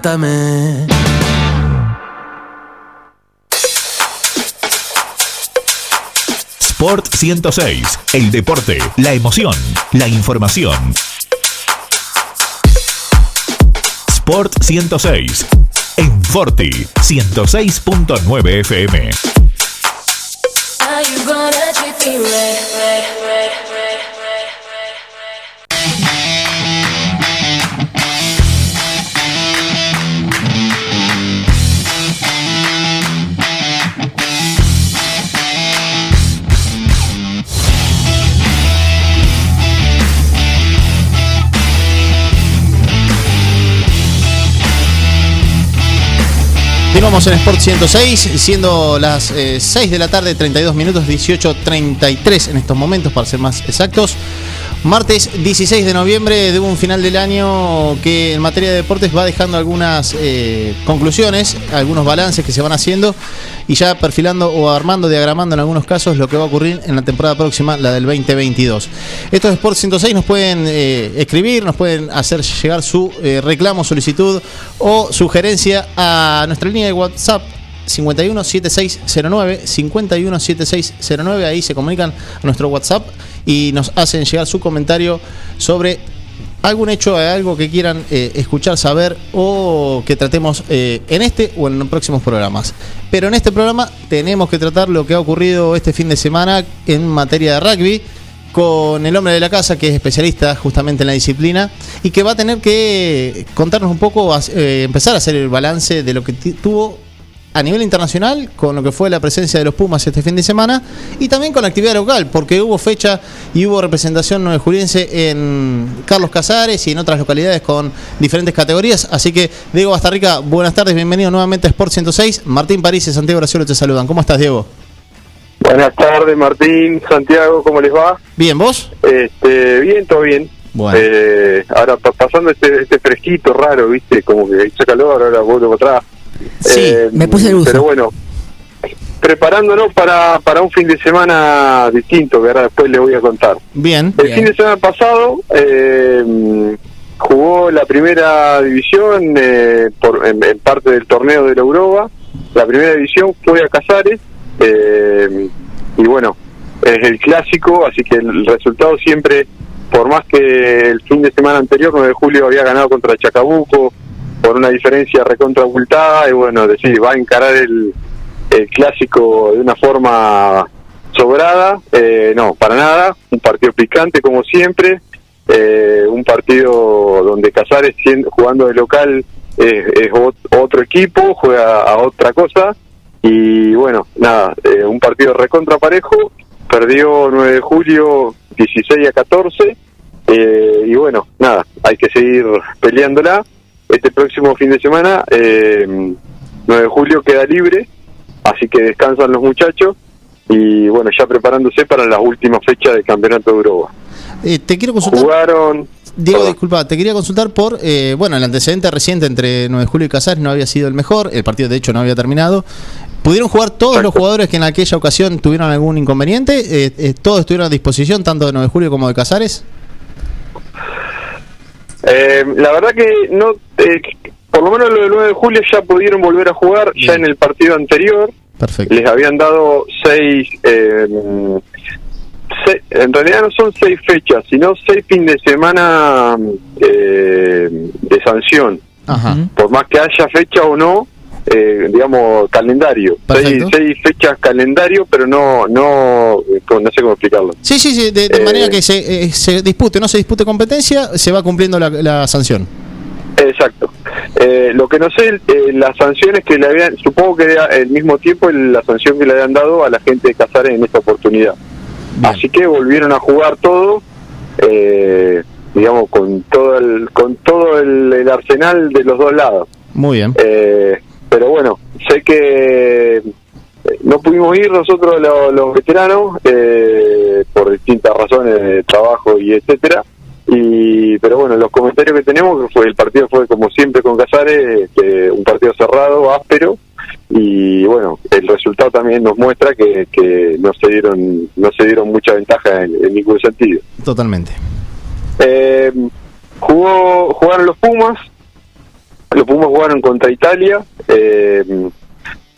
Mátame. 0.00 0.86
Sport 6.60 7.14
106. 7.14 7.98
El 8.14 8.30
deporte, 8.30 8.78
la 8.96 9.12
emoción, 9.12 9.54
la 9.92 10.08
información. 10.08 10.94
Sport 14.08 14.62
106. 14.62 15.46
En 15.96 16.24
Forti 16.24 16.70
106.9 16.70 18.60
FM. 18.60 19.10
Continuamos 47.00 47.26
en 47.28 47.32
Sport 47.32 47.60
106, 47.60 48.30
siendo 48.36 48.98
las 48.98 49.30
eh, 49.30 49.58
6 49.58 49.90
de 49.90 49.98
la 49.98 50.08
tarde, 50.08 50.34
32 50.34 50.74
minutos, 50.74 51.06
18.33 51.06 52.50
en 52.50 52.58
estos 52.58 52.76
momentos, 52.76 53.10
para 53.10 53.26
ser 53.26 53.38
más 53.38 53.62
exactos. 53.66 54.16
Martes 54.82 55.30
16 55.44 55.84
de 55.84 55.92
noviembre 55.92 56.52
de 56.52 56.58
un 56.58 56.74
final 56.78 57.02
del 57.02 57.18
año 57.18 58.00
que 58.00 58.32
en 58.32 58.40
materia 58.40 58.70
de 58.70 58.76
deportes 58.76 59.14
va 59.14 59.26
dejando 59.26 59.58
algunas 59.58 60.16
eh, 60.18 60.74
conclusiones, 60.86 61.54
algunos 61.70 62.06
balances 62.06 62.42
que 62.42 62.50
se 62.50 62.62
van 62.62 62.72
haciendo 62.72 63.14
y 63.68 63.74
ya 63.74 63.98
perfilando 63.98 64.50
o 64.50 64.70
armando, 64.70 65.10
diagramando 65.10 65.54
en 65.54 65.60
algunos 65.60 65.84
casos 65.84 66.16
lo 66.16 66.28
que 66.28 66.38
va 66.38 66.44
a 66.44 66.46
ocurrir 66.46 66.80
en 66.86 66.96
la 66.96 67.02
temporada 67.02 67.36
próxima, 67.36 67.76
la 67.76 67.92
del 67.92 68.06
2022. 68.06 68.88
Estos 69.30 69.52
Sport 69.52 69.76
106 69.76 70.14
nos 70.14 70.24
pueden 70.24 70.64
eh, 70.66 71.12
escribir, 71.16 71.62
nos 71.62 71.76
pueden 71.76 72.08
hacer 72.10 72.40
llegar 72.40 72.82
su 72.82 73.12
eh, 73.22 73.42
reclamo, 73.44 73.84
solicitud 73.84 74.40
o 74.78 75.12
sugerencia 75.12 75.88
a 75.94 76.44
nuestra 76.46 76.70
línea 76.70 76.86
de 76.86 76.94
WhatsApp 76.94 77.42
517609 77.90 79.66
517609 79.66 81.44
ahí 81.44 81.62
se 81.62 81.74
comunican 81.74 82.10
a 82.10 82.44
nuestro 82.44 82.68
WhatsApp 82.68 83.06
y 83.46 83.70
nos 83.74 83.92
hacen 83.96 84.24
llegar 84.24 84.46
su 84.46 84.60
comentario 84.60 85.20
sobre 85.58 85.98
algún 86.62 86.90
hecho, 86.90 87.16
algo 87.16 87.56
que 87.56 87.70
quieran 87.70 88.04
eh, 88.10 88.32
escuchar, 88.34 88.76
saber 88.76 89.16
o 89.32 90.02
que 90.06 90.16
tratemos 90.16 90.62
eh, 90.68 91.00
en 91.08 91.22
este 91.22 91.52
o 91.56 91.68
en 91.68 91.78
los 91.78 91.88
próximos 91.88 92.22
programas. 92.22 92.74
Pero 93.10 93.28
en 93.28 93.34
este 93.34 93.52
programa 93.52 93.90
tenemos 94.08 94.48
que 94.48 94.58
tratar 94.58 94.88
lo 94.88 95.06
que 95.06 95.14
ha 95.14 95.20
ocurrido 95.20 95.74
este 95.74 95.92
fin 95.92 96.08
de 96.08 96.16
semana 96.16 96.64
en 96.86 97.06
materia 97.06 97.54
de 97.54 97.60
rugby 97.60 98.02
con 98.52 99.06
el 99.06 99.16
hombre 99.16 99.32
de 99.32 99.40
la 99.40 99.48
casa 99.48 99.78
que 99.78 99.88
es 99.88 99.94
especialista 99.94 100.56
justamente 100.56 101.04
en 101.04 101.06
la 101.06 101.12
disciplina 101.12 101.70
y 102.02 102.10
que 102.10 102.22
va 102.22 102.32
a 102.32 102.36
tener 102.36 102.58
que 102.58 103.46
contarnos 103.54 103.90
un 103.90 103.98
poco, 103.98 104.36
eh, 104.48 104.82
empezar 104.84 105.14
a 105.14 105.18
hacer 105.18 105.36
el 105.36 105.48
balance 105.48 106.02
de 106.02 106.14
lo 106.14 106.24
que 106.24 106.32
tuvo 106.32 106.98
a 107.52 107.62
nivel 107.64 107.82
internacional 107.82 108.48
con 108.54 108.76
lo 108.76 108.82
que 108.82 108.92
fue 108.92 109.10
la 109.10 109.18
presencia 109.18 109.58
de 109.58 109.64
los 109.64 109.74
Pumas 109.74 110.06
este 110.06 110.22
fin 110.22 110.36
de 110.36 110.42
semana 110.42 110.82
y 111.18 111.28
también 111.28 111.52
con 111.52 111.62
la 111.62 111.68
actividad 111.68 111.94
local, 111.94 112.28
porque 112.30 112.62
hubo 112.62 112.78
fecha 112.78 113.20
y 113.52 113.66
hubo 113.66 113.80
representación 113.82 114.44
nueve 114.44 114.58
juliense 114.60 115.30
en 115.30 116.02
Carlos 116.04 116.30
Casares 116.30 116.86
y 116.86 116.92
en 116.92 116.98
otras 116.98 117.18
localidades 117.18 117.60
con 117.62 117.90
diferentes 118.20 118.54
categorías. 118.54 119.08
Así 119.10 119.32
que, 119.32 119.50
Diego 119.72 119.90
Bastarrica, 119.90 120.38
buenas 120.38 120.74
tardes, 120.74 120.94
bienvenido 120.94 121.30
nuevamente 121.32 121.66
a 121.66 121.70
Sport 121.70 121.90
106. 121.92 122.42
Martín 122.44 122.82
París 122.82 123.08
y 123.08 123.12
Santiago 123.12 123.40
Graciolo 123.40 123.66
te 123.66 123.74
saludan. 123.74 124.06
¿Cómo 124.06 124.20
estás, 124.20 124.38
Diego? 124.38 124.66
Buenas 125.58 125.94
tardes, 125.94 126.36
Martín, 126.36 127.02
Santiago, 127.08 127.62
¿cómo 127.62 127.80
les 127.80 127.92
va? 127.92 128.16
Bien, 128.36 128.56
¿vos? 128.56 128.90
Este, 129.02 129.80
bien, 129.80 130.06
todo 130.06 130.20
bien. 130.20 130.48
Bueno. 130.72 130.98
Eh, 131.02 131.64
ahora 131.74 131.96
pa- 131.96 132.12
pasando 132.12 132.50
este, 132.50 132.82
este 132.82 132.98
fresquito 133.00 133.52
raro, 133.52 133.88
viste, 133.88 134.22
como 134.22 134.48
que 134.48 134.68
hizo 134.68 134.84
calor, 134.86 135.20
ahora 135.22 135.40
vuelvo 135.40 135.74
atrás. 135.74 136.02
Sí, 136.60 136.80
Eh, 136.84 137.08
me 137.12 137.28
puse 137.28 137.48
el 137.50 137.56
uso. 137.56 137.70
Pero 137.70 137.82
bueno, 137.82 138.08
preparándonos 139.20 139.92
para, 139.92 140.40
para 140.40 140.62
un 140.62 140.70
fin 140.70 140.88
de 140.88 140.98
semana 140.98 141.90
distinto, 141.92 142.40
que 142.42 142.48
ahora 142.48 142.62
después 142.62 142.90
le 142.90 142.98
voy 142.98 143.14
a 143.14 143.20
contar. 143.20 143.56
Bien. 143.74 144.14
El 144.18 144.32
fin 144.34 144.44
de 144.46 144.54
semana 144.54 144.76
pasado 144.76 145.40
eh, 145.54 146.76
jugó 147.18 147.70
la 147.70 147.84
primera 147.84 148.62
división 148.62 149.34
eh, 149.36 149.90
por, 150.00 150.26
en, 150.26 150.42
en 150.42 150.58
parte 150.60 150.90
del 150.90 151.06
torneo 151.06 151.44
de 151.46 151.54
la 151.54 151.60
Europa. 151.60 152.10
La 152.54 152.66
primera 152.66 152.94
división 152.94 153.34
fue 153.44 153.62
a 153.62 153.68
Casares 153.68 154.20
eh, 154.58 155.48
y 155.96 156.02
bueno, 156.04 156.36
es 156.82 156.98
el 157.08 157.18
clásico, 157.18 157.86
así 157.86 158.02
que 158.02 158.16
el 158.16 158.46
resultado 158.46 158.96
siempre, 158.98 159.46
por 159.90 160.08
más 160.08 160.24
que 160.26 160.38
el 160.90 161.00
fin 161.02 161.20
de 161.22 161.30
semana 161.32 161.58
anterior, 161.58 161.90
9 161.92 162.08
de 162.08 162.14
julio, 162.14 162.46
había 162.46 162.64
ganado 162.64 162.88
contra 162.88 163.16
Chacabuco 163.16 163.92
por 164.42 164.56
una 164.56 164.68
diferencia 164.70 165.22
recontra 165.24 165.62
abultada 165.64 166.28
y 166.28 166.32
bueno, 166.32 166.66
decir, 166.66 167.02
va 167.02 167.12
a 167.12 167.16
encarar 167.16 167.54
el, 167.56 167.92
el 168.50 168.68
clásico 168.68 169.52
de 169.52 169.60
una 169.60 169.74
forma 169.76 170.64
sobrada, 171.12 171.78
eh, 171.92 172.32
no, 172.36 172.54
para 172.54 172.76
nada, 172.76 173.16
un 173.30 173.40
partido 173.40 173.72
picante 173.72 174.20
como 174.20 174.42
siempre, 174.42 175.00
eh, 175.48 176.04
un 176.08 176.22
partido 176.24 177.22
donde 177.24 177.50
Casares 177.52 177.94
jugando 178.30 178.66
de 178.68 178.74
local 178.74 179.24
eh, 179.58 179.84
es 180.00 180.10
ot- 180.12 180.34
otro 180.58 180.82
equipo, 180.82 181.34
juega 181.34 181.82
a 181.82 181.98
otra 181.98 182.32
cosa 182.32 182.74
y 183.22 183.74
bueno, 183.74 184.06
nada, 184.16 184.54
eh, 184.64 184.84
un 184.84 184.98
partido 185.00 185.34
recontra 185.34 185.76
parejo, 185.78 186.32
perdió 186.68 187.28
9 187.30 187.52
de 187.54 187.60
julio 187.60 188.34
16 188.56 189.08
a 189.08 189.12
14 189.12 189.76
eh, 190.28 190.82
y 190.86 190.94
bueno, 190.94 191.26
nada, 191.38 191.66
hay 191.82 191.96
que 191.96 192.08
seguir 192.08 192.46
peleándola. 192.80 193.44
Este 193.92 194.10
próximo 194.10 194.54
fin 194.56 194.70
de 194.70 194.78
semana, 194.78 195.24
eh, 195.30 195.86
9 196.66 196.82
de 196.82 196.88
julio 196.88 197.22
queda 197.22 197.44
libre, 197.44 197.88
así 198.44 198.68
que 198.68 198.82
descansan 198.82 199.32
los 199.32 199.42
muchachos 199.42 199.96
y 200.48 200.88
bueno, 200.88 201.10
ya 201.16 201.26
preparándose 201.26 201.86
para 201.86 202.04
las 202.06 202.18
últimas 202.20 202.60
fechas 202.64 202.94
del 202.94 203.04
Campeonato 203.04 203.50
de 203.50 203.56
Europa. 203.56 203.92
Eh, 204.42 204.58
te 204.58 204.78
quiero 204.78 204.92
consultar. 204.94 205.22
Jugaron. 205.22 205.88
Diego, 206.16 206.44
disculpa, 206.44 206.86
te 206.88 206.96
quería 206.96 207.12
consultar 207.12 207.50
por, 207.50 207.78
eh, 207.82 208.16
bueno, 208.18 208.36
el 208.36 208.42
antecedente 208.42 208.90
reciente 208.90 209.26
entre 209.26 209.68
9 209.68 209.84
de 209.84 209.86
julio 209.86 210.06
y 210.06 210.08
Casares 210.08 210.42
no 210.42 210.50
había 210.50 210.66
sido 210.66 210.88
el 210.88 210.94
mejor, 210.94 211.30
el 211.32 211.44
partido 211.44 211.68
de 211.68 211.76
hecho 211.76 211.92
no 211.92 212.00
había 212.00 212.16
terminado, 212.16 212.64
¿Pudieron 213.22 213.48
jugar 213.48 213.70
todos 213.70 214.02
los 214.02 214.14
jugadores 214.14 214.48
que 214.48 214.56
en 214.56 214.62
aquella 214.62 214.96
ocasión 214.96 215.38
tuvieron 215.40 215.70
algún 215.70 215.98
inconveniente? 215.98 216.86
Eh, 216.86 216.92
eh, 216.96 217.14
¿Todos 217.20 217.40
estuvieron 217.40 217.66
a 217.66 217.68
disposición, 217.68 218.24
tanto 218.24 218.46
de 218.46 218.52
9 218.52 218.66
de 218.66 218.70
julio 218.70 218.90
como 218.90 219.08
de 219.08 219.14
Casares? 219.14 219.62
Eh, 222.02 222.44
la 222.56 222.72
verdad 222.72 222.90
que 222.90 223.28
no, 223.30 223.52
eh, 223.78 224.00
por 224.50 224.62
lo 224.62 224.70
menos 224.70 224.90
lo 224.90 225.02
del 225.02 225.10
9 225.10 225.28
de 225.28 225.34
julio 225.34 225.60
ya 225.72 225.82
pudieron 225.82 226.20
volver 226.20 226.48
a 226.48 226.54
jugar 226.54 226.92
ya 226.94 227.14
en 227.14 227.24
el 227.24 227.36
partido 227.36 227.74
anterior. 227.74 228.30
Perfecto. 228.58 228.94
Les 228.94 229.06
habían 229.06 229.38
dado 229.38 229.86
seis, 230.04 230.48
eh, 230.62 231.06
en 232.90 233.12
realidad 233.12 233.42
no 233.42 233.50
son 233.50 233.72
seis 233.72 233.98
fechas, 234.06 234.44
sino 234.50 234.74
seis 234.86 235.04
fines 235.06 235.36
de 235.36 235.52
semana 235.52 236.36
eh, 236.80 237.68
de 237.70 238.22
sanción. 238.22 238.80
Ajá. 239.06 239.36
Por 239.56 239.70
más 239.70 239.84
que 239.88 239.98
haya 239.98 240.28
fecha 240.32 240.62
o 240.62 240.76
no, 240.76 241.06
eh, 241.50 241.88
digamos, 241.92 242.48
calendario. 242.48 243.16
Seis, 243.28 243.64
seis 243.72 243.98
fechas 244.02 244.38
calendario, 244.38 245.04
pero 245.10 245.26
no, 245.26 245.66
no, 245.68 246.40
eh, 246.54 246.60
no 246.70 246.90
sé 246.90 247.00
cómo 247.00 247.12
explicarlo. 247.12 247.50
Sí, 247.60 247.78
sí, 247.78 247.92
sí, 247.94 248.10
de, 248.12 248.28
de 248.28 248.36
Eh, 248.38 248.44
manera 248.44 248.68
que 248.70 248.80
se, 248.80 249.24
eh, 249.24 249.30
se 249.32 249.60
dispute 249.62 249.98
no 250.00 250.08
se 250.08 250.18
dispute 250.18 250.44
competencia, 250.44 251.16
se 251.18 251.32
va 251.32 251.42
cumpliendo 251.42 251.78
la, 251.78 251.90
la 251.90 252.26
sanción. 252.26 252.66
Exacto. 253.36 253.90
Eh, 254.38 254.70
lo 254.74 254.86
que 254.88 254.98
no 254.98 255.08
sé, 255.10 255.40
eh, 255.48 255.72
las 255.72 255.96
sanciones 255.96 256.44
que 256.44 256.56
le 256.58 256.66
habían, 256.66 256.96
supongo 256.98 257.36
que 257.36 257.44
era 257.44 257.64
al 257.64 257.86
mismo 257.88 258.18
tiempo 258.18 258.48
el- 258.50 258.72
la 258.72 258.82
sanción 258.82 259.18
que 259.18 259.24
le 259.26 259.32
habían 259.32 259.52
dado 259.52 259.84
a 259.84 259.90
la 259.90 259.98
gente 260.00 260.28
de 260.28 260.34
Casares 260.34 260.74
en 260.74 260.84
esta 260.84 260.98
oportunidad. 260.98 261.54
Así 262.22 262.48
que 262.48 262.66
volvieron 262.66 263.12
a 263.12 263.18
jugar 263.18 263.56
todo, 263.56 264.02
eh, 264.58 265.42
digamos, 265.74 266.10
con 266.10 266.42
todo 266.42 266.76
el, 266.78 267.08
con 267.12 267.36
todo 267.36 267.78
el, 267.78 268.12
el 268.12 268.28
arsenal 268.28 268.90
de 268.90 269.04
los 269.04 269.18
dos 269.18 269.32
lados. 269.32 269.68
Muy 269.94 270.18
bien. 270.18 270.34
Pero 271.30 271.48
bueno, 271.48 271.78
sé 272.08 272.20
que 272.22 273.16
eh, 273.16 273.22
no 274.02 274.18
pudimos 274.18 274.58
ir 274.58 274.70
nosotros 274.70 275.20
los, 275.20 275.52
los 275.54 275.72
veteranos 275.72 276.36
eh, 276.44 277.44
por 277.52 277.70
distintas 277.70 278.12
razones 278.14 278.60
de 278.60 278.82
trabajo 278.82 279.38
y 279.38 279.54
etcétera. 279.54 280.02
Y 280.46 281.18
pero 281.20 281.38
bueno, 281.38 281.56
los 281.56 281.70
comentarios 281.70 282.18
que 282.18 282.24
tenemos 282.24 282.70
fue 282.72 282.86
el 282.86 282.94
partido 282.94 283.28
fue 283.28 283.46
como 283.46 283.70
siempre 283.70 284.02
con 284.02 284.16
Casares, 284.16 284.80
este, 284.80 285.30
un 285.30 285.44
partido 285.44 285.72
cerrado, 285.74 286.34
áspero 286.34 286.76
y 287.28 287.84
bueno, 287.84 288.18
el 288.30 288.48
resultado 288.48 288.90
también 288.90 289.22
nos 289.22 289.38
muestra 289.38 289.74
que, 289.74 290.06
que 290.10 290.56
no 290.58 290.72
se 290.74 290.88
dieron 290.88 291.48
no 291.54 291.70
se 291.72 291.86
dieron 291.86 292.08
mucha 292.08 292.34
ventaja 292.34 292.82
en, 292.84 293.04
en 293.04 293.14
ningún 293.14 293.38
sentido. 293.38 293.80
Totalmente. 294.04 294.50
Eh, 295.38 295.92
jugó, 296.58 297.32
jugaron 297.34 297.66
los 297.66 297.76
Pumas, 297.78 298.18
los 299.30 299.44
Pumas 299.44 299.66
jugaron 299.66 300.00
contra 300.00 300.30
Italia. 300.30 300.84
eh, 301.08 301.90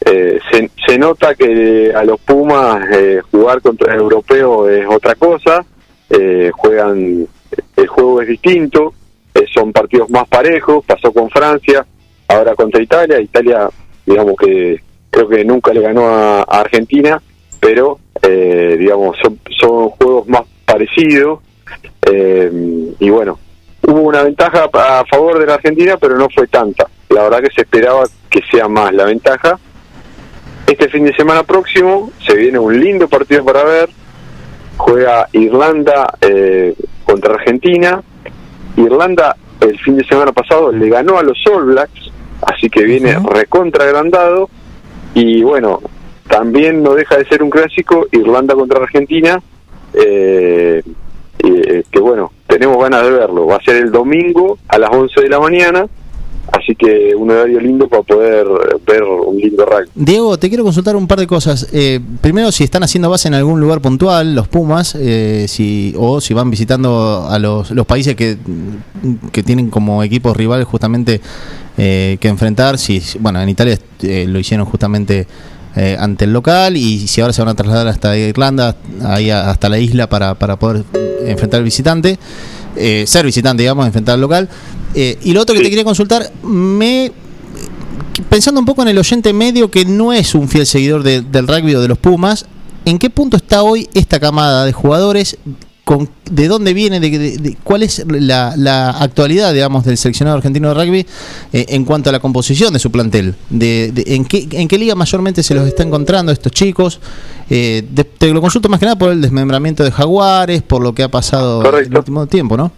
eh, 0.05 0.41
se, 0.87 0.99
nota 0.99 1.35
que 1.35 1.93
a 1.95 2.03
los 2.05 2.21
Pumas 2.21 2.85
eh, 2.93 3.21
jugar 3.31 3.61
contra 3.63 3.95
el 3.95 4.01
europeo 4.01 4.69
es 4.69 4.87
otra 4.89 5.15
cosa. 5.15 5.65
eh, 6.11 6.51
juegan, 6.55 7.27
el 7.77 7.87
juego 7.87 8.21
es 8.21 8.29
distinto, 8.29 8.93
eh, 9.35 9.47
son 9.53 9.73
partidos 9.73 10.11
más 10.11 10.27
parejos. 10.29 10.85
Pasó 10.85 11.13
con 11.13 11.31
Francia, 11.31 11.87
ahora 12.29 12.55
contra 12.55 12.83
Italia. 12.83 13.21
Italia, 13.21 13.69
digamos 14.05 14.37
que 14.37 14.81
creo 15.11 15.29
que 15.29 15.45
nunca 15.45 15.73
le 15.73 15.81
ganó 15.81 16.07
a, 16.07 16.43
Argentina, 16.43 17.23
pero 17.61 17.99
digamos 18.23 19.17
son, 19.21 19.39
son 19.59 19.89
juegos 19.91 20.29
más 20.29 20.43
parecidos. 20.65 21.41
Y 23.01 23.11
bueno, 23.11 23.39
hubo 23.87 24.01
una 24.01 24.23
ventaja 24.23 24.69
a 24.73 25.05
favor 25.05 25.39
de 25.39 25.47
la 25.47 25.55
Argentina, 25.55 25.97
pero 25.97 26.17
no 26.17 26.29
fue 26.35 26.47
tanta. 26.47 26.89
La 27.09 27.25
verdad 27.25 27.41
que 27.41 27.55
se 27.55 27.63
esperaba 27.63 28.05
que 28.31 28.41
sea 28.51 28.69
más 28.69 28.93
la 28.93 29.05
ventaja. 29.05 29.59
Este 30.67 30.89
fin 30.89 31.05
de 31.05 31.15
semana 31.15 31.43
próximo 31.43 32.11
se 32.25 32.35
viene 32.35 32.59
un 32.59 32.79
lindo 32.79 33.09
partido 33.09 33.45
para 33.45 33.65
ver. 33.65 33.91
Juega 34.77 35.29
Irlanda 35.33 36.15
eh, 36.21 36.75
contra 37.05 37.35
Argentina. 37.35 38.03
Irlanda 38.77 39.37
el 39.61 39.79
fin 39.79 39.97
de 39.97 40.05
semana 40.05 40.33
pasado 40.33 40.73
le 40.73 40.89
ganó 40.89 41.19
a 41.19 41.23
los 41.23 41.39
All 41.47 41.67
Blacks, 41.67 42.11
así 42.43 42.69
que 42.69 42.85
viene 42.85 43.17
recontra 43.31 43.85
agrandado. 43.85 44.49
Y 45.15 45.43
bueno, 45.43 45.81
también 46.29 46.83
no 46.83 46.95
deja 46.95 47.19
de 47.19 47.27
ser 47.27 47.43
un 47.43 47.51
clásico 47.51 48.07
Irlanda 48.11 48.55
contra 48.55 48.83
Argentina. 48.83 49.41
Eh, 49.93 50.83
eh, 51.45 51.85
que 51.91 52.01
bueno, 52.01 52.33
tenemos 52.53 52.79
ganas 52.83 53.03
de 53.03 53.11
verlo. 53.11 53.47
Va 53.47 53.57
a 53.57 53.63
ser 53.63 53.77
el 53.77 53.91
domingo 53.91 54.59
a 54.69 54.79
las 54.79 54.91
11 54.91 55.21
de 55.23 55.29
la 55.29 55.41
mañana, 55.41 55.87
así 56.53 56.75
que 56.75 57.15
un 57.17 57.31
horario 57.31 57.61
lindo 57.61 57.89
para 57.89 58.03
poder 58.03 58.47
ver 58.87 59.03
un 59.03 59.37
lindo 59.39 59.65
rugby. 59.65 59.89
Diego, 59.95 60.37
te 60.39 60.49
quiero 60.49 60.65
consultar 60.65 60.95
un 60.97 61.07
par 61.07 61.19
de 61.21 61.27
cosas. 61.27 61.69
Eh, 61.73 62.01
primero, 62.21 62.53
si 62.53 62.65
están 62.65 62.83
haciendo 62.83 63.09
base 63.09 63.29
en 63.29 63.35
algún 63.35 63.61
lugar 63.61 63.81
puntual, 63.81 64.35
los 64.35 64.49
Pumas, 64.49 64.95
eh, 64.99 65.47
si, 65.49 65.95
o 65.97 66.21
si 66.21 66.35
van 66.35 66.51
visitando 66.51 67.27
a 67.29 67.39
los, 67.39 67.71
los 67.71 67.87
países 67.87 68.15
que, 68.17 68.37
que 69.33 69.43
tienen 69.43 69.71
como 69.71 70.03
equipos 70.03 70.37
rivales 70.37 70.67
justamente 70.67 71.21
eh, 71.79 72.19
que 72.21 72.29
enfrentar. 72.29 72.77
Si- 72.77 73.01
bueno, 73.19 73.41
en 73.41 73.49
Italia 73.49 73.79
eh, 74.03 74.27
lo 74.29 74.39
hicieron 74.39 74.67
justamente 74.67 75.27
eh, 75.77 75.97
ante 75.99 76.25
el 76.27 76.33
local 76.33 76.77
y 76.77 77.07
si 77.09 77.21
ahora 77.21 77.33
se 77.33 77.41
van 77.43 77.49
a 77.51 77.55
trasladar 77.55 77.89
hasta 77.89 78.17
Irlanda, 78.17 78.77
ahí 79.05 79.31
hasta 79.31 79.69
la 79.69 79.79
isla 79.79 80.09
para, 80.09 80.35
para 80.35 80.57
poder 80.59 80.85
enfrentar 81.27 81.59
al 81.59 81.65
visitante, 81.65 82.19
eh, 82.77 83.05
ser 83.07 83.25
visitante, 83.25 83.63
digamos, 83.63 83.87
enfrentar 83.87 84.15
al 84.15 84.21
local. 84.21 84.49
Eh, 84.95 85.19
y 85.23 85.33
lo 85.33 85.41
otro 85.43 85.55
que 85.55 85.63
te 85.63 85.71
quería 85.71 85.85
consultar, 85.85 86.31
me 86.43 87.13
pensando 88.29 88.61
un 88.61 88.67
poco 88.67 88.83
en 88.83 88.89
el 88.89 88.99
oyente 88.99 89.33
medio 89.33 89.71
que 89.71 89.85
no 89.85 90.13
es 90.13 90.35
un 90.35 90.49
fiel 90.49 90.67
seguidor 90.67 91.03
de- 91.03 91.23
del 91.23 91.47
rugby 91.49 91.75
o 91.75 91.81
de 91.81 91.89
los 91.89 91.99
Pumas, 91.99 92.45
¿en 92.85 92.99
qué 92.99 93.09
punto 93.11 93.37
está 93.37 93.63
hoy 93.63 93.89
esta 93.95 94.21
camada 94.21 94.65
de 94.65 94.73
jugadores? 94.73 95.37
Con, 95.85 96.09
¿De 96.31 96.47
dónde 96.47 96.75
viene? 96.75 97.01
De, 97.01 97.11
de- 97.11 97.39
de- 97.39 97.57
¿Cuál 97.65 97.83
es 97.83 98.05
la, 98.09 98.55
la 98.57 98.91
actualidad, 98.91 99.53
digamos, 99.53 99.85
del 99.85 99.97
seleccionado 99.97 100.37
argentino 100.37 100.69
de 100.69 100.75
rugby 100.75 101.07
eh, 101.53 101.67
en 101.71 101.85
cuanto 101.85 102.09
a 102.09 102.13
la 102.13 102.21
composición 102.21 102.73
de 102.73 102.79
su 102.79 102.93
plantel? 102.93 103.35
De, 103.51 103.91
de- 103.93 104.15
en, 104.15 104.25
qué, 104.25 104.47
¿En 104.53 104.69
qué 104.69 104.79
liga 104.79 104.95
mayormente 104.95 105.43
se 105.43 105.55
los 105.57 105.67
está 105.67 105.83
encontrando 105.83 106.31
estos 106.31 106.53
chicos? 106.53 107.01
Eh, 107.51 107.83
de- 107.91 108.05
te 108.05 108.33
lo 108.33 108.41
consulto 108.41 108.69
más 108.69 108.79
que 108.79 108.87
nada 108.87 108.97
por 108.97 109.11
el 109.11 109.21
desmembramiento 109.21 109.83
de 109.83 109.91
Jaguares, 109.91 110.63
por 110.63 110.83
lo 110.83 110.95
que 110.95 111.03
ha 111.03 111.09
pasado 111.09 111.63
en 111.79 111.87
el 111.87 111.99
último 111.99 112.27
tiempo, 112.29 112.57
¿no? 112.57 112.71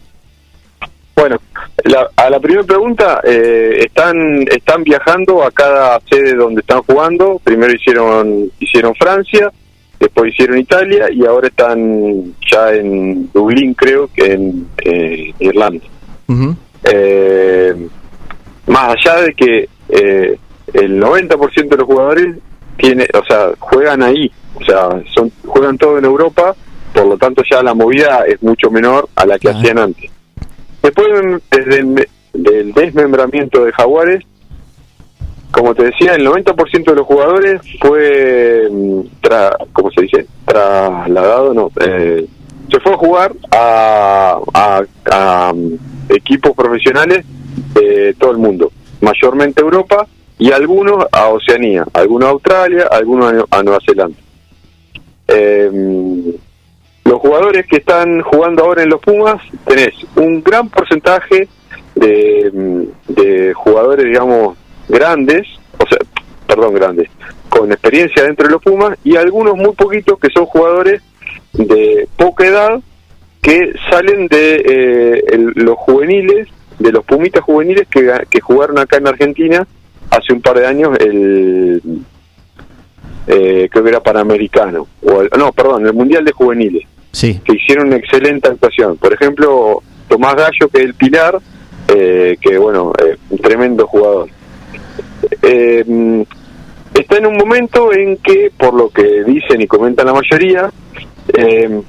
Bueno, 1.14 1.36
la- 1.84 2.08
a 2.16 2.30
la 2.30 2.40
primera 2.40 2.64
pregunta, 2.64 3.20
eh, 3.22 3.80
están 3.84 4.16
están 4.50 4.82
viajando 4.82 5.44
a 5.44 5.50
cada 5.50 6.00
sede 6.10 6.34
donde 6.34 6.62
están 6.62 6.80
jugando. 6.82 7.38
Primero 7.44 7.72
hicieron 7.74 8.50
hicieron 8.58 8.94
Francia, 8.94 9.52
después 10.04 10.32
hicieron 10.32 10.58
Italia 10.58 11.06
y 11.10 11.24
ahora 11.24 11.48
están 11.48 12.34
ya 12.50 12.72
en 12.72 13.30
Dublín, 13.32 13.74
creo 13.74 14.08
que 14.14 14.32
en 14.32 14.68
eh, 14.84 15.32
Irlanda. 15.38 15.84
Eh, 16.84 17.88
más 18.66 18.96
allá 18.96 19.22
de 19.22 19.34
que 19.34 19.68
eh, 19.88 20.38
el 20.72 21.00
90% 21.00 21.68
de 21.68 21.76
los 21.76 21.86
jugadores 21.86 22.36
tiene, 22.76 23.06
o 23.14 23.24
sea, 23.24 23.50
juegan 23.58 24.02
ahí, 24.02 24.30
o 24.54 24.64
sea, 24.64 25.02
son 25.14 25.30
juegan 25.46 25.78
todo 25.78 25.98
en 25.98 26.04
Europa, 26.04 26.54
por 26.92 27.06
lo 27.06 27.16
tanto 27.16 27.42
ya 27.50 27.62
la 27.62 27.74
movida 27.74 28.24
es 28.26 28.42
mucho 28.42 28.70
menor 28.70 29.08
a 29.16 29.24
la 29.24 29.38
que 29.38 29.50
hacían 29.50 29.78
antes. 29.78 30.10
Después 30.82 31.06
desde 31.50 31.78
el 31.78 32.08
del 32.34 32.72
desmembramiento 32.72 33.64
de 33.64 33.72
Jaguares, 33.72 34.24
como 35.54 35.74
te 35.74 35.84
decía, 35.84 36.14
el 36.16 36.26
90% 36.26 36.84
de 36.90 36.96
los 36.96 37.06
jugadores 37.06 37.60
fue, 37.80 38.68
mm, 38.70 39.00
tra, 39.20 39.56
¿cómo 39.72 39.90
se 39.92 40.02
dice? 40.02 40.26
Trasladado, 40.44 41.54
no, 41.54 41.70
eh, 41.80 42.26
se 42.70 42.80
fue 42.80 42.92
a 42.92 42.96
jugar 42.96 43.32
a, 43.52 44.38
a- 44.52 44.84
a, 45.12 45.52
mm, 45.54 45.74
equipos 46.08 46.52
profesionales 46.56 47.24
de 47.74 48.14
todo 48.18 48.32
el 48.32 48.38
mundo, 48.38 48.72
mayormente 49.00 49.62
Europa 49.62 50.06
y 50.38 50.50
algunos 50.50 51.06
a 51.12 51.28
Oceanía, 51.28 51.84
algunos 51.92 52.28
a 52.28 52.32
Australia, 52.32 52.88
algunos 52.90 53.26
a, 53.30 53.34
Nue- 53.36 53.46
a 53.50 53.62
Nueva 53.62 53.78
Zelanda. 53.86 54.16
Eh, 55.28 55.70
los 57.04 57.20
jugadores 57.20 57.66
que 57.66 57.76
están 57.76 58.22
jugando 58.22 58.64
ahora 58.64 58.82
en 58.82 58.88
los 58.90 59.00
Pumas, 59.00 59.40
tenés 59.66 59.94
un 60.16 60.42
gran 60.42 60.68
porcentaje 60.68 61.48
de, 61.94 62.50
mm, 62.52 63.12
de 63.12 63.52
jugadores, 63.54 64.04
digamos, 64.06 64.56
grandes, 64.88 65.46
o 65.78 65.86
sea, 65.86 65.98
perdón, 66.46 66.74
grandes, 66.74 67.08
con 67.48 67.70
experiencia 67.72 68.22
dentro 68.24 68.46
de 68.46 68.52
los 68.54 68.62
Pumas, 68.62 68.98
y 69.04 69.16
algunos 69.16 69.56
muy 69.56 69.72
poquitos 69.74 70.18
que 70.18 70.28
son 70.30 70.46
jugadores 70.46 71.02
de 71.52 72.08
poca 72.16 72.46
edad 72.46 72.80
que 73.40 73.72
salen 73.90 74.26
de 74.28 74.56
eh, 74.56 75.24
el- 75.28 75.52
los 75.56 75.76
juveniles, 75.76 76.48
de 76.78 76.90
los 76.92 77.04
Pumitas 77.04 77.42
juveniles 77.44 77.86
que, 77.88 78.10
que 78.30 78.40
jugaron 78.40 78.78
acá 78.78 78.96
en 78.96 79.06
Argentina 79.06 79.66
hace 80.10 80.32
un 80.32 80.40
par 80.42 80.58
de 80.58 80.66
años 80.66 80.90
el 80.98 81.80
eh, 83.26 83.68
creo 83.70 83.84
que 83.84 83.90
era 83.90 84.00
Panamericano, 84.02 84.86
o 85.02 85.22
el- 85.22 85.30
no, 85.38 85.52
perdón, 85.52 85.86
el 85.86 85.94
Mundial 85.94 86.24
de 86.24 86.32
Juveniles 86.32 86.84
Sí. 87.12 87.40
que 87.44 87.54
hicieron 87.56 87.86
una 87.86 87.96
excelente 87.96 88.48
actuación. 88.48 88.96
Por 88.96 89.12
ejemplo, 89.14 89.82
Tomás 90.08 90.34
Gallo, 90.34 90.68
que 90.72 90.78
es 90.80 90.84
el 90.84 90.94
Pilar, 90.94 91.38
eh, 91.88 92.36
que 92.40 92.58
bueno, 92.58 92.92
eh, 93.02 93.16
un 93.30 93.38
tremendo 93.38 93.86
jugador. 93.86 94.28
Eh, 95.42 96.24
está 96.94 97.16
en 97.18 97.26
un 97.26 97.36
momento 97.36 97.92
en 97.92 98.16
que, 98.18 98.50
por 98.56 98.74
lo 98.74 98.88
que 98.90 99.24
dicen 99.24 99.60
y 99.60 99.66
comentan 99.66 100.06
la 100.06 100.14
mayoría, 100.14 100.70
eh, 101.36 101.80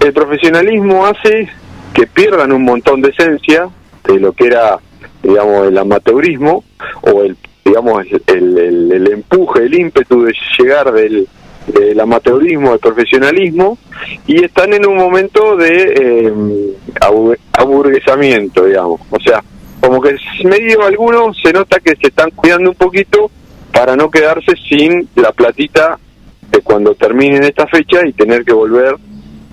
el 0.00 0.12
profesionalismo 0.12 1.06
hace 1.06 1.48
que 1.94 2.06
pierdan 2.06 2.52
un 2.52 2.64
montón 2.64 3.00
de 3.02 3.10
esencia 3.10 3.68
de 4.04 4.18
lo 4.18 4.32
que 4.32 4.46
era, 4.46 4.78
digamos, 5.22 5.68
el 5.68 5.78
amateurismo 5.78 6.64
o 7.02 7.22
el, 7.22 7.36
digamos, 7.64 8.04
el, 8.26 8.58
el- 8.58 8.92
el 8.92 9.12
empuje, 9.12 9.60
el 9.64 9.74
ímpetu 9.78 10.24
de 10.24 10.32
llegar 10.58 10.92
del, 10.92 11.28
del 11.68 12.00
amateurismo 12.00 12.72
al 12.72 12.78
profesionalismo 12.80 13.78
y 14.26 14.44
están 14.44 14.72
en 14.72 14.86
un 14.86 14.96
momento 14.96 15.56
de 15.56 15.94
eh, 16.00 16.32
abu- 17.00 17.36
aburguesamiento, 17.52 18.64
digamos. 18.64 19.00
O 19.10 19.20
sea, 19.20 19.42
como 19.82 20.00
que 20.00 20.14
medio 20.44 20.84
algunos 20.84 21.36
se 21.42 21.52
nota 21.52 21.80
que 21.80 21.96
se 21.96 22.06
están 22.06 22.30
cuidando 22.30 22.70
un 22.70 22.76
poquito 22.76 23.32
para 23.72 23.96
no 23.96 24.12
quedarse 24.12 24.52
sin 24.68 25.08
la 25.16 25.32
platita 25.32 25.98
de 26.50 26.60
cuando 26.60 26.94
terminen 26.94 27.42
esta 27.42 27.66
fecha 27.66 28.06
y 28.06 28.12
tener 28.12 28.44
que 28.44 28.52
volver 28.52 28.94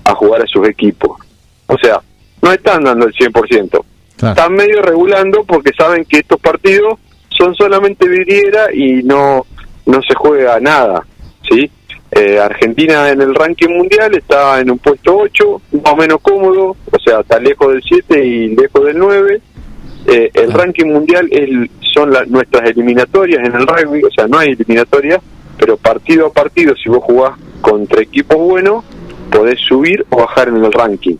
a 0.04 0.14
jugar 0.14 0.42
a 0.42 0.46
sus 0.46 0.68
equipos. 0.68 1.18
O 1.66 1.76
sea, 1.78 2.00
no 2.42 2.52
están 2.52 2.84
dando 2.84 3.08
el 3.08 3.12
100%. 3.12 3.84
Están 4.22 4.52
medio 4.52 4.82
regulando 4.82 5.42
porque 5.42 5.72
saben 5.76 6.04
que 6.04 6.18
estos 6.18 6.40
partidos 6.40 7.00
son 7.36 7.52
solamente 7.56 8.08
vidriera 8.08 8.72
y 8.72 9.02
no 9.02 9.44
no 9.86 10.00
se 10.02 10.14
juega 10.14 10.60
nada, 10.60 11.04
¿sí? 11.50 11.68
Eh, 12.12 12.38
Argentina 12.38 13.08
en 13.10 13.20
el 13.20 13.34
ranking 13.34 13.70
mundial 13.70 14.14
está 14.14 14.60
en 14.60 14.70
un 14.70 14.78
puesto 14.78 15.16
8, 15.16 15.62
más 15.82 15.92
o 15.92 15.96
menos 15.96 16.20
cómodo, 16.20 16.76
o 16.90 16.98
sea, 17.04 17.20
está 17.20 17.40
lejos 17.40 17.72
del 17.72 17.82
7 17.82 18.24
y 18.24 18.54
lejos 18.54 18.84
del 18.84 18.98
9. 18.98 19.40
Eh, 20.12 20.30
el 20.34 20.52
ranking 20.52 20.86
mundial 20.86 21.28
es- 21.30 21.70
son 21.94 22.10
la- 22.12 22.24
nuestras 22.24 22.68
eliminatorias 22.68 23.46
en 23.46 23.54
el 23.54 23.66
rugby, 23.66 24.02
o 24.02 24.10
sea, 24.10 24.26
no 24.26 24.38
hay 24.38 24.50
eliminatorias, 24.50 25.20
pero 25.58 25.76
partido 25.76 26.26
a 26.26 26.32
partido, 26.32 26.74
si 26.74 26.88
vos 26.88 27.02
jugás 27.04 27.38
contra 27.60 28.02
equipos 28.02 28.36
buenos, 28.38 28.84
podés 29.30 29.60
subir 29.60 30.04
o 30.10 30.16
bajar 30.16 30.48
en 30.48 30.64
el 30.64 30.72
ranking. 30.72 31.16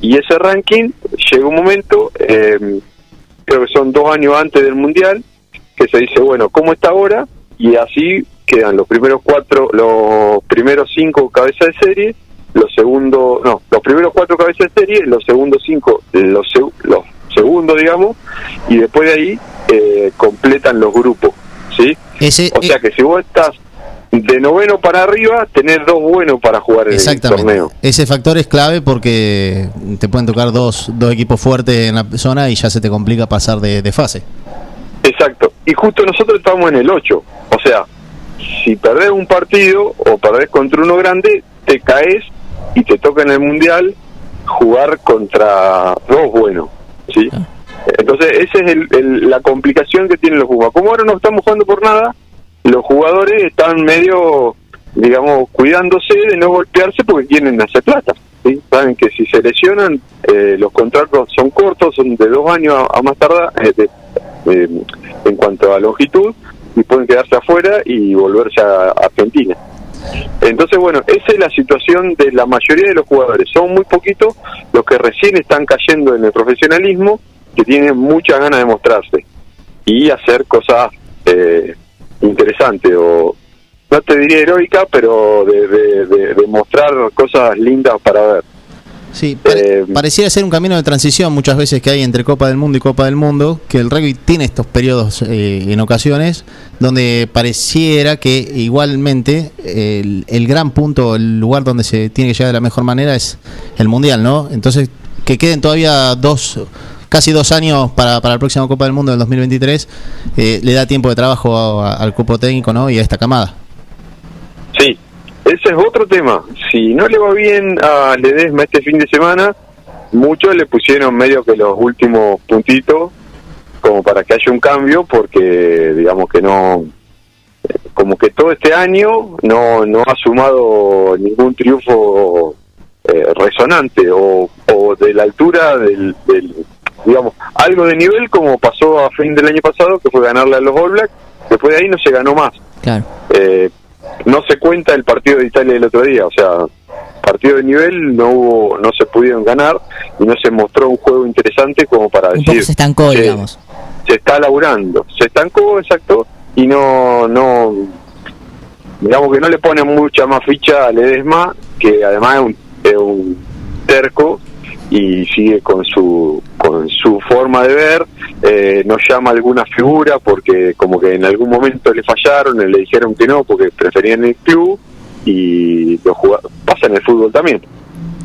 Y 0.00 0.16
ese 0.16 0.38
ranking 0.38 0.90
llega 1.32 1.46
un 1.46 1.56
momento, 1.56 2.12
eh, 2.18 2.80
creo 3.44 3.60
que 3.66 3.72
son 3.72 3.90
dos 3.90 4.14
años 4.14 4.34
antes 4.36 4.62
del 4.62 4.74
mundial, 4.76 5.22
que 5.76 5.88
se 5.88 5.98
dice, 5.98 6.20
bueno, 6.20 6.48
¿cómo 6.50 6.72
está 6.72 6.90
ahora? 6.90 7.26
Y 7.58 7.74
así 7.74 8.24
quedan 8.46 8.76
los 8.76 8.86
primeros 8.86 9.22
cuatro, 9.24 9.68
los 9.72 10.44
primeros 10.44 10.88
cinco 10.94 11.30
cabezas 11.30 11.68
de 11.68 11.86
serie, 11.86 12.14
los 12.52 12.72
segundos, 12.74 13.40
no, 13.44 13.60
los 13.70 13.80
primeros 13.82 14.12
cuatro 14.12 14.36
cabezas 14.36 14.72
de 14.72 14.80
serie, 14.82 15.02
los 15.06 15.24
segundos 15.24 15.62
cinco, 15.66 16.02
los, 16.12 16.46
los 16.84 17.02
segundos, 17.34 17.76
digamos, 17.76 18.16
y 18.68 18.78
después 18.78 19.08
de 19.08 19.14
ahí 19.14 19.38
eh, 19.68 20.12
completan 20.16 20.80
los 20.80 20.92
grupos, 20.92 21.30
¿sí? 21.76 21.96
Ese, 22.20 22.50
o 22.56 22.62
sea 22.62 22.78
que 22.78 22.90
si 22.92 23.02
vos 23.02 23.20
estás 23.20 23.50
de 24.10 24.40
noveno 24.40 24.78
para 24.78 25.02
arriba, 25.02 25.46
tenés 25.52 25.78
dos 25.86 26.00
buenos 26.00 26.40
para 26.40 26.60
jugar 26.60 26.88
en 26.88 26.94
el 26.94 27.20
torneo. 27.20 27.72
Ese 27.82 28.06
factor 28.06 28.38
es 28.38 28.46
clave 28.46 28.80
porque 28.80 29.68
te 29.98 30.08
pueden 30.08 30.26
tocar 30.26 30.52
dos, 30.52 30.90
dos 30.94 31.12
equipos 31.12 31.40
fuertes 31.40 31.88
en 31.88 31.96
la 31.96 32.06
zona 32.16 32.48
y 32.50 32.54
ya 32.54 32.70
se 32.70 32.80
te 32.80 32.88
complica 32.88 33.26
pasar 33.26 33.58
de, 33.60 33.82
de 33.82 33.92
fase. 33.92 34.22
Exacto. 35.02 35.52
Y 35.66 35.74
justo 35.74 36.04
nosotros 36.04 36.38
estamos 36.38 36.70
en 36.70 36.76
el 36.76 36.90
8. 36.90 37.14
O 37.16 37.58
sea, 37.62 37.84
si 38.64 38.76
perdés 38.76 39.10
un 39.10 39.26
partido 39.26 39.94
o 39.98 40.18
perdés 40.18 40.48
contra 40.48 40.82
uno 40.82 40.96
grande, 40.96 41.42
te 41.64 41.80
caes 41.80 42.24
y 42.74 42.84
te 42.84 42.98
toca 42.98 43.22
en 43.22 43.30
el 43.30 43.40
Mundial 43.40 43.94
jugar 44.46 44.98
contra 45.00 45.94
dos 46.08 46.30
buenos. 46.32 46.68
¿Sí? 47.12 47.28
Entonces, 47.98 48.30
esa 48.32 48.64
es 48.64 48.72
el- 48.72 48.88
el- 48.92 49.30
la 49.30 49.40
complicación 49.40 50.08
que 50.08 50.16
tienen 50.16 50.38
los 50.38 50.48
jugadores. 50.48 50.74
Como 50.74 50.90
ahora 50.90 51.04
no 51.04 51.16
estamos 51.16 51.42
jugando 51.44 51.66
por 51.66 51.82
nada, 51.82 52.14
los 52.64 52.84
jugadores 52.84 53.44
están 53.44 53.82
medio, 53.84 54.56
digamos, 54.94 55.50
cuidándose 55.50 56.14
de 56.30 56.36
no 56.36 56.48
golpearse 56.48 57.04
porque 57.04 57.26
quieren 57.26 57.60
hacer 57.60 57.82
plata. 57.82 58.14
¿sí? 58.42 58.60
Saben 58.70 58.94
que 58.96 59.08
si 59.10 59.26
se 59.26 59.42
lesionan, 59.42 60.00
eh, 60.22 60.56
los 60.58 60.72
contratos 60.72 61.28
son 61.34 61.50
cortos, 61.50 61.94
son 61.94 62.16
de 62.16 62.28
dos 62.28 62.48
años 62.50 62.74
a, 62.74 62.98
a 62.98 63.02
más 63.02 63.16
tardar, 63.16 63.52
eh, 63.62 63.86
eh, 64.46 64.68
en 65.26 65.36
cuanto 65.36 65.74
a 65.74 65.80
longitud, 65.80 66.34
y 66.76 66.82
pueden 66.82 67.06
quedarse 67.06 67.36
afuera 67.36 67.80
y 67.84 68.14
volverse 68.14 68.60
a 68.60 68.90
Argentina. 68.90 69.56
Entonces, 70.40 70.78
bueno, 70.78 71.00
esa 71.06 71.26
es 71.32 71.38
la 71.38 71.48
situación 71.50 72.14
de 72.14 72.32
la 72.32 72.46
mayoría 72.46 72.88
de 72.88 72.94
los 72.94 73.06
jugadores. 73.06 73.48
Son 73.52 73.72
muy 73.72 73.84
poquitos 73.84 74.34
los 74.72 74.84
que 74.84 74.98
recién 74.98 75.36
están 75.36 75.64
cayendo 75.64 76.14
en 76.14 76.24
el 76.24 76.32
profesionalismo, 76.32 77.20
que 77.56 77.64
tienen 77.64 77.96
muchas 77.96 78.38
ganas 78.40 78.58
de 78.60 78.66
mostrarse 78.66 79.24
y 79.84 80.10
hacer 80.10 80.44
cosas 80.46 80.88
eh, 81.26 81.74
interesantes 82.20 82.92
o 82.96 83.34
no 83.90 84.02
te 84.02 84.18
diría 84.18 84.38
heroica, 84.38 84.86
pero 84.90 85.44
de, 85.44 85.68
de- 85.68 86.06
de- 86.06 86.34
de 86.34 86.46
mostrar 86.48 86.90
cosas 87.14 87.56
lindas 87.56 87.94
para 88.02 88.20
ver. 88.34 88.44
Sí, 89.14 89.36
pare- 89.40 89.82
Eh, 89.82 89.86
pareciera 89.94 90.28
ser 90.28 90.42
un 90.42 90.50
camino 90.50 90.74
de 90.74 90.82
transición 90.82 91.32
muchas 91.32 91.56
veces 91.56 91.80
que 91.80 91.88
hay 91.88 92.02
entre 92.02 92.24
Copa 92.24 92.48
del 92.48 92.56
Mundo 92.56 92.76
y 92.78 92.80
Copa 92.80 93.04
del 93.04 93.14
Mundo, 93.14 93.60
que 93.68 93.78
el 93.78 93.88
rugby 93.88 94.14
tiene 94.14 94.44
estos 94.44 94.66
periodos 94.66 95.22
eh, 95.22 95.64
en 95.68 95.78
ocasiones 95.80 96.44
donde 96.80 97.28
pareciera 97.32 98.16
que 98.16 98.38
igualmente 98.56 99.52
el, 99.64 100.24
el 100.26 100.46
gran 100.48 100.72
punto, 100.72 101.14
el 101.14 101.38
lugar 101.38 101.62
donde 101.62 101.84
se 101.84 102.10
tiene 102.10 102.32
que 102.32 102.34
llegar 102.34 102.48
de 102.48 102.54
la 102.54 102.60
mejor 102.60 102.82
manera 102.82 103.14
es 103.14 103.38
el 103.78 103.86
Mundial, 103.86 104.22
¿no? 104.24 104.48
Entonces, 104.50 104.88
que 105.24 105.38
queden 105.38 105.60
todavía 105.60 106.16
dos, 106.16 106.58
casi 107.08 107.30
dos 107.30 107.52
años 107.52 107.92
para, 107.92 108.20
para 108.20 108.34
la 108.34 108.38
próxima 108.40 108.66
Copa 108.66 108.84
del 108.84 108.92
Mundo 108.94 109.12
del 109.12 109.20
2023, 109.20 109.88
eh, 110.36 110.60
le 110.62 110.72
da 110.72 110.86
tiempo 110.86 111.08
de 111.08 111.14
trabajo 111.14 111.56
a- 111.80 111.94
al 111.94 112.12
cuerpo 112.14 112.36
técnico, 112.36 112.72
¿no? 112.72 112.90
Y 112.90 112.98
a 112.98 113.02
esta 113.02 113.16
camada. 113.16 113.54
Sí, 114.76 114.98
ese 115.44 115.68
es 115.70 115.74
otro 115.74 116.06
tema. 116.06 116.42
Si 116.70 116.94
no 116.94 117.06
le 117.06 117.18
va 117.18 117.32
bien 117.32 117.76
a 117.82 118.16
Ledesma 118.16 118.64
este 118.64 118.82
fin 118.82 118.98
de 118.98 119.06
semana, 119.06 119.54
muchos 120.12 120.54
le 120.54 120.66
pusieron 120.66 121.14
medio 121.14 121.44
que 121.44 121.56
los 121.56 121.74
últimos 121.78 122.40
puntitos 122.42 123.12
como 123.80 124.02
para 124.02 124.24
que 124.24 124.34
haya 124.34 124.50
un 124.50 124.60
cambio, 124.60 125.04
porque 125.04 125.92
digamos 125.94 126.26
que 126.30 126.40
no, 126.40 126.84
como 127.92 128.16
que 128.16 128.30
todo 128.30 128.52
este 128.52 128.72
año 128.72 129.36
no, 129.42 129.84
no 129.84 130.00
ha 130.00 130.14
sumado 130.14 131.16
ningún 131.18 131.54
triunfo 131.54 132.54
eh, 133.04 133.26
resonante 133.34 134.10
o, 134.10 134.48
o 134.72 134.96
de 134.96 135.12
la 135.12 135.24
altura 135.24 135.76
del, 135.76 136.16
del, 136.26 136.54
digamos, 137.04 137.34
algo 137.54 137.84
de 137.84 137.96
nivel 137.96 138.30
como 138.30 138.56
pasó 138.56 139.04
a 139.04 139.10
fin 139.10 139.34
del 139.34 139.48
año 139.48 139.60
pasado, 139.60 139.98
que 139.98 140.10
fue 140.10 140.22
ganarle 140.22 140.56
a 140.56 140.60
los 140.60 140.74
All 140.74 140.92
Blacks, 140.92 141.12
después 141.50 141.74
de 141.74 141.82
ahí 141.82 141.88
no 141.88 141.98
se 141.98 142.10
ganó 142.10 142.34
más. 142.34 142.52
Claro. 142.80 143.04
Eh, 143.30 143.68
no 144.24 144.42
se 144.48 144.58
cuenta 144.58 144.94
el 144.94 145.04
partido 145.04 145.38
de 145.38 145.46
Italia 145.46 145.74
del 145.74 145.84
otro 145.84 146.02
día, 146.02 146.26
o 146.26 146.30
sea, 146.30 146.50
partido 147.22 147.56
de 147.56 147.64
nivel 147.64 148.16
no 148.16 148.30
hubo, 148.30 148.78
no 148.78 148.90
se 148.96 149.06
pudieron 149.06 149.44
ganar 149.44 149.80
y 150.18 150.24
no 150.24 150.34
se 150.42 150.50
mostró 150.50 150.88
un 150.88 150.96
juego 150.96 151.26
interesante 151.26 151.86
como 151.86 152.08
para 152.08 152.28
Un 152.28 152.36
poco 152.36 152.50
decir 152.52 152.64
se 152.64 152.72
estancó, 152.72 153.10
digamos. 153.10 153.58
se 154.06 154.14
está 154.14 154.38
laburando, 154.38 155.06
se 155.18 155.26
estancó 155.26 155.78
exacto 155.78 156.26
y 156.56 156.66
no 156.66 157.26
no 157.28 157.72
digamos 159.00 159.32
que 159.32 159.40
no 159.40 159.48
le 159.48 159.58
ponen 159.58 159.86
mucha 159.86 160.26
más 160.26 160.40
ficha 160.44 160.86
a 160.86 160.92
Ledesma 160.92 161.54
que 161.78 162.04
además 162.04 162.36
es 162.36 162.40
un, 162.40 162.56
es 162.84 162.96
un 162.96 163.38
terco 163.86 164.40
y 164.90 165.24
sigue 165.26 165.60
con 165.60 165.84
su 165.84 166.42
con 166.64 166.88
su 166.88 167.20
forma 167.28 167.66
de 167.66 167.74
ver 167.74 168.06
eh, 168.42 168.82
nos 168.86 168.98
llama 169.08 169.30
alguna 169.30 169.64
figura 169.66 170.18
porque 170.18 170.74
como 170.76 170.98
que 170.98 171.14
en 171.14 171.24
algún 171.24 171.50
momento 171.50 171.92
le 171.92 172.02
fallaron 172.02 172.56
le 172.58 172.78
dijeron 172.78 173.14
que 173.14 173.26
no 173.26 173.44
porque 173.44 173.70
preferían 173.70 174.24
el 174.24 174.36
club 174.36 174.78
y 175.24 175.98
jugad- 176.04 176.40
pasa 176.64 176.86
en 176.86 176.96
el 176.96 177.02
fútbol 177.02 177.30
también 177.32 177.60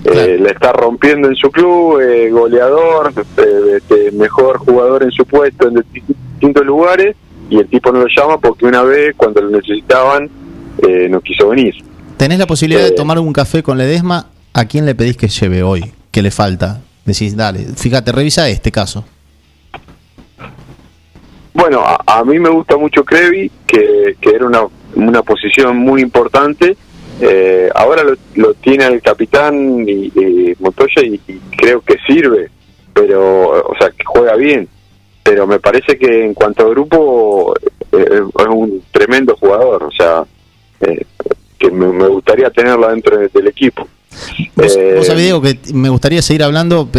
Eh, 0.06 0.38
le 0.40 0.52
está 0.52 0.72
rompiendo 0.72 1.28
en 1.28 1.36
su 1.36 1.52
club 1.52 2.00
eh, 2.00 2.30
goleador 2.32 3.12
eh, 3.18 3.78
este, 3.80 4.12
mejor 4.14 4.58
jugador 4.60 5.04
en 5.04 5.12
su 5.12 5.26
puesto 5.26 5.68
en 5.68 5.84
distintos 5.94 6.66
lugares 6.66 7.18
y 7.50 7.58
el 7.60 7.68
tipo 7.68 7.92
no 7.92 8.00
lo 8.00 8.08
llama 8.08 8.38
porque 8.40 8.66
una 8.66 8.82
vez 8.84 9.14
cuando 9.18 9.42
lo 9.42 9.50
necesitaban 9.50 10.30
eh, 10.88 11.08
no 11.10 11.20
quiso 11.20 11.50
venir 11.50 11.74
¿Tenés 12.16 12.40
la 12.40 12.48
posibilidad 12.48 12.84
de 12.84 12.92
tomar 12.92 13.20
un 13.20 13.34
café 13.34 13.62
con 13.64 13.78
Ledesma? 13.78 14.28
¿A 14.54 14.66
quién 14.66 14.86
le 14.86 14.94
pedís 14.96 15.16
que 15.18 15.28
lleve 15.28 15.64
hoy? 15.64 15.82
¿Qué 16.12 16.22
le 16.22 16.32
falta? 16.32 16.82
Decís, 17.06 17.36
dale, 17.36 17.60
fíjate, 17.76 18.12
revisa 18.12 18.48
este 18.50 18.72
caso. 18.72 19.04
Bueno, 21.54 21.82
a, 21.82 22.02
a 22.06 22.24
mí 22.24 22.40
me 22.40 22.50
gusta 22.50 22.78
mucho 22.78 23.04
Crevi, 23.04 23.52
que, 23.68 24.16
que 24.22 24.30
era 24.30 24.46
una, 24.46 24.62
una 24.96 25.22
posición 25.24 25.78
muy 25.78 26.02
importante. 26.02 26.78
Eh, 27.22 27.70
ahora 27.76 28.04
lo, 28.04 28.16
lo 28.36 28.54
tiene 28.54 28.86
el 28.86 29.02
capitán 29.02 29.86
y, 29.88 30.54
Montoya 30.60 31.02
y, 31.04 31.20
creo 31.58 31.82
que 31.82 31.98
sirve, 32.08 32.50
pero, 32.94 33.50
o 33.68 33.76
sea, 33.78 33.90
que 33.92 34.06
juega 34.06 34.36
bien. 34.36 34.68
Pero 35.24 35.46
me 35.46 35.60
parece 35.60 35.98
que 35.98 36.26
en 36.26 36.34
cuanto 36.34 36.66
a 36.66 36.70
grupo 36.70 37.54
eh, 37.92 38.22
es 38.40 38.46
un 38.48 38.82
tremendo 38.92 39.36
jugador, 39.36 39.84
o 39.84 39.92
sea, 39.92 40.24
eh, 40.82 41.04
que 41.58 41.70
me, 41.72 41.88
me 41.88 42.08
gustaría 42.08 42.50
tenerlo 42.52 42.88
dentro 42.90 43.18
de- 43.18 43.28
del 43.28 43.48
equipo. 43.48 43.86
Vos, 44.56 44.76
Eh, 44.76 44.96
vos 44.98 45.08
sabés, 45.08 45.24
Diego, 45.24 45.42
que 45.42 45.60
me 45.74 45.90
gustaría 45.90 46.22
seguir 46.22 46.44
hablando, 46.44 46.90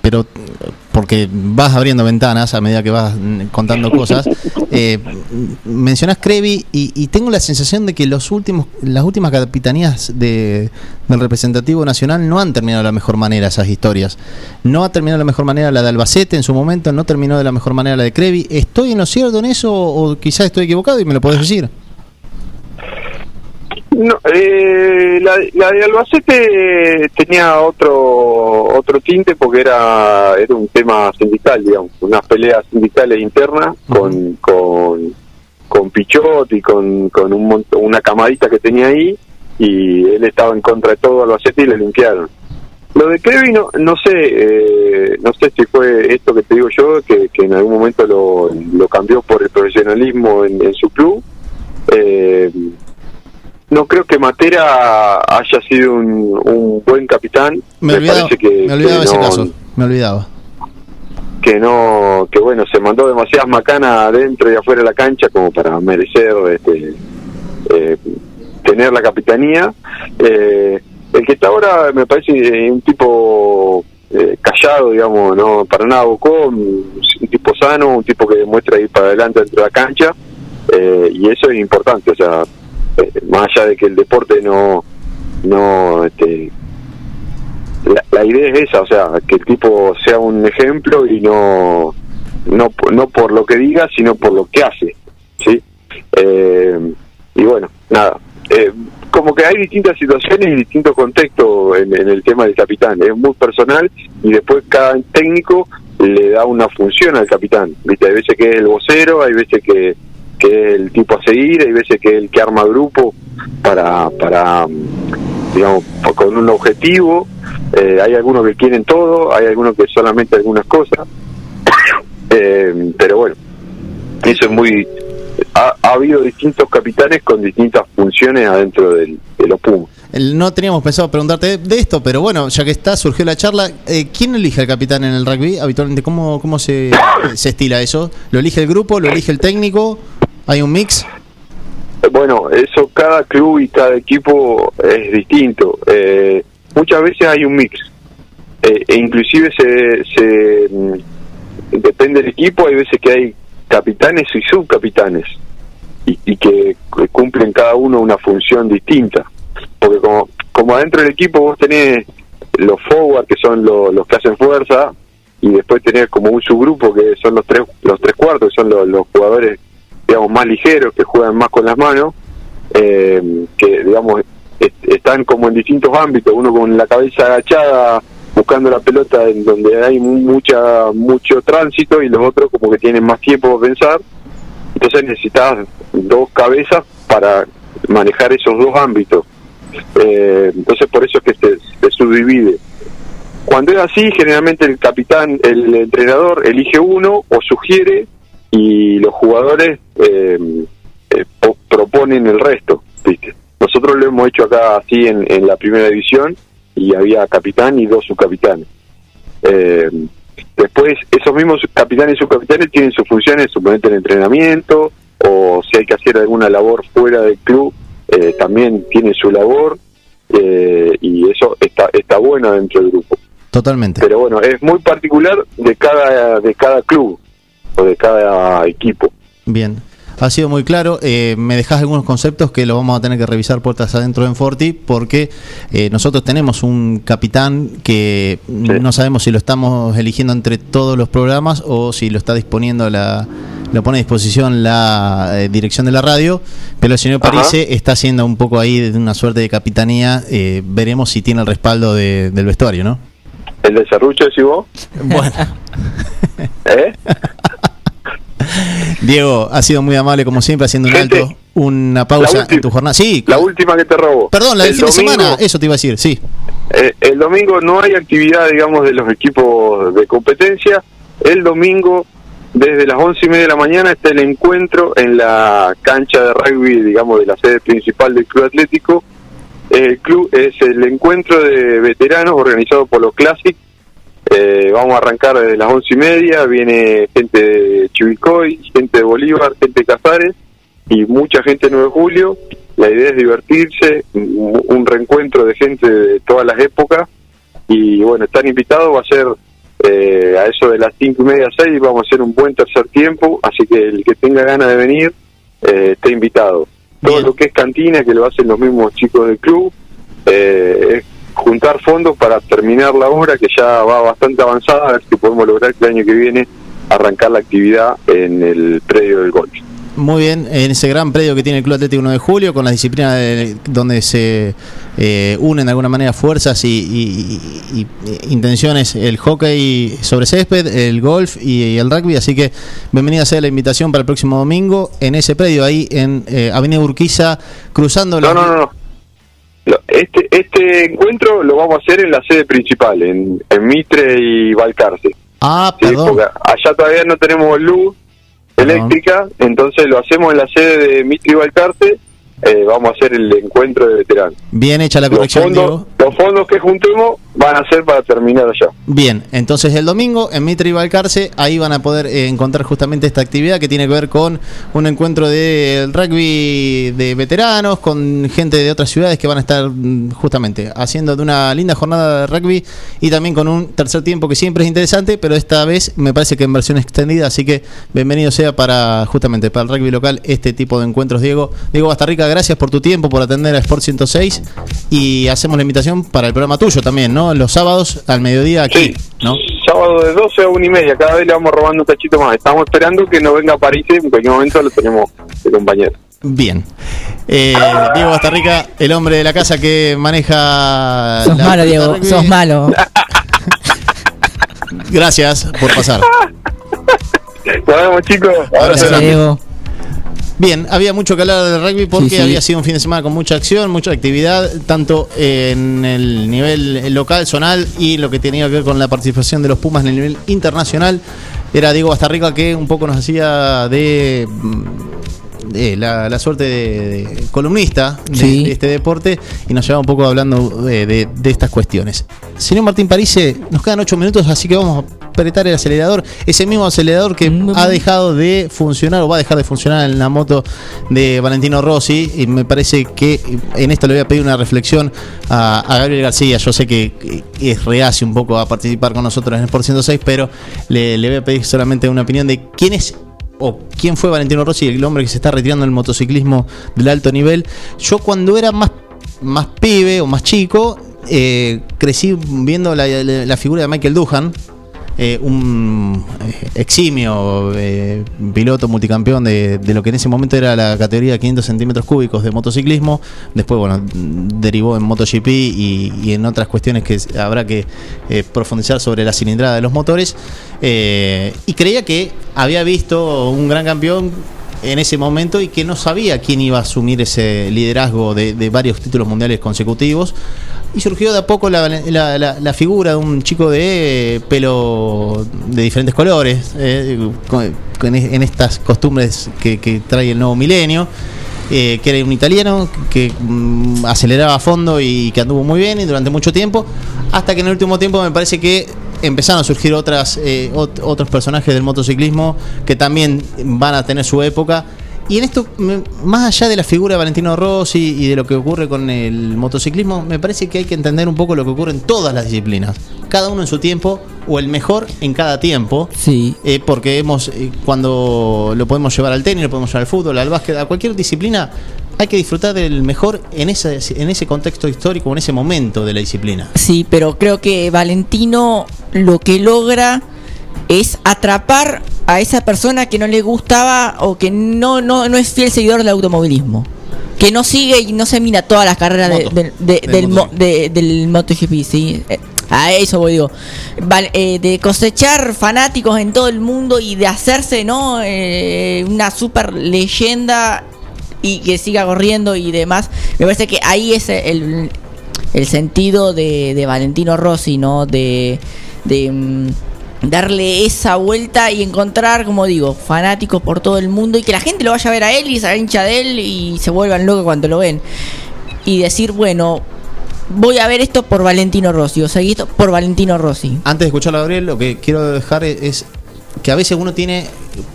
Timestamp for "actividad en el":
317.38-318.82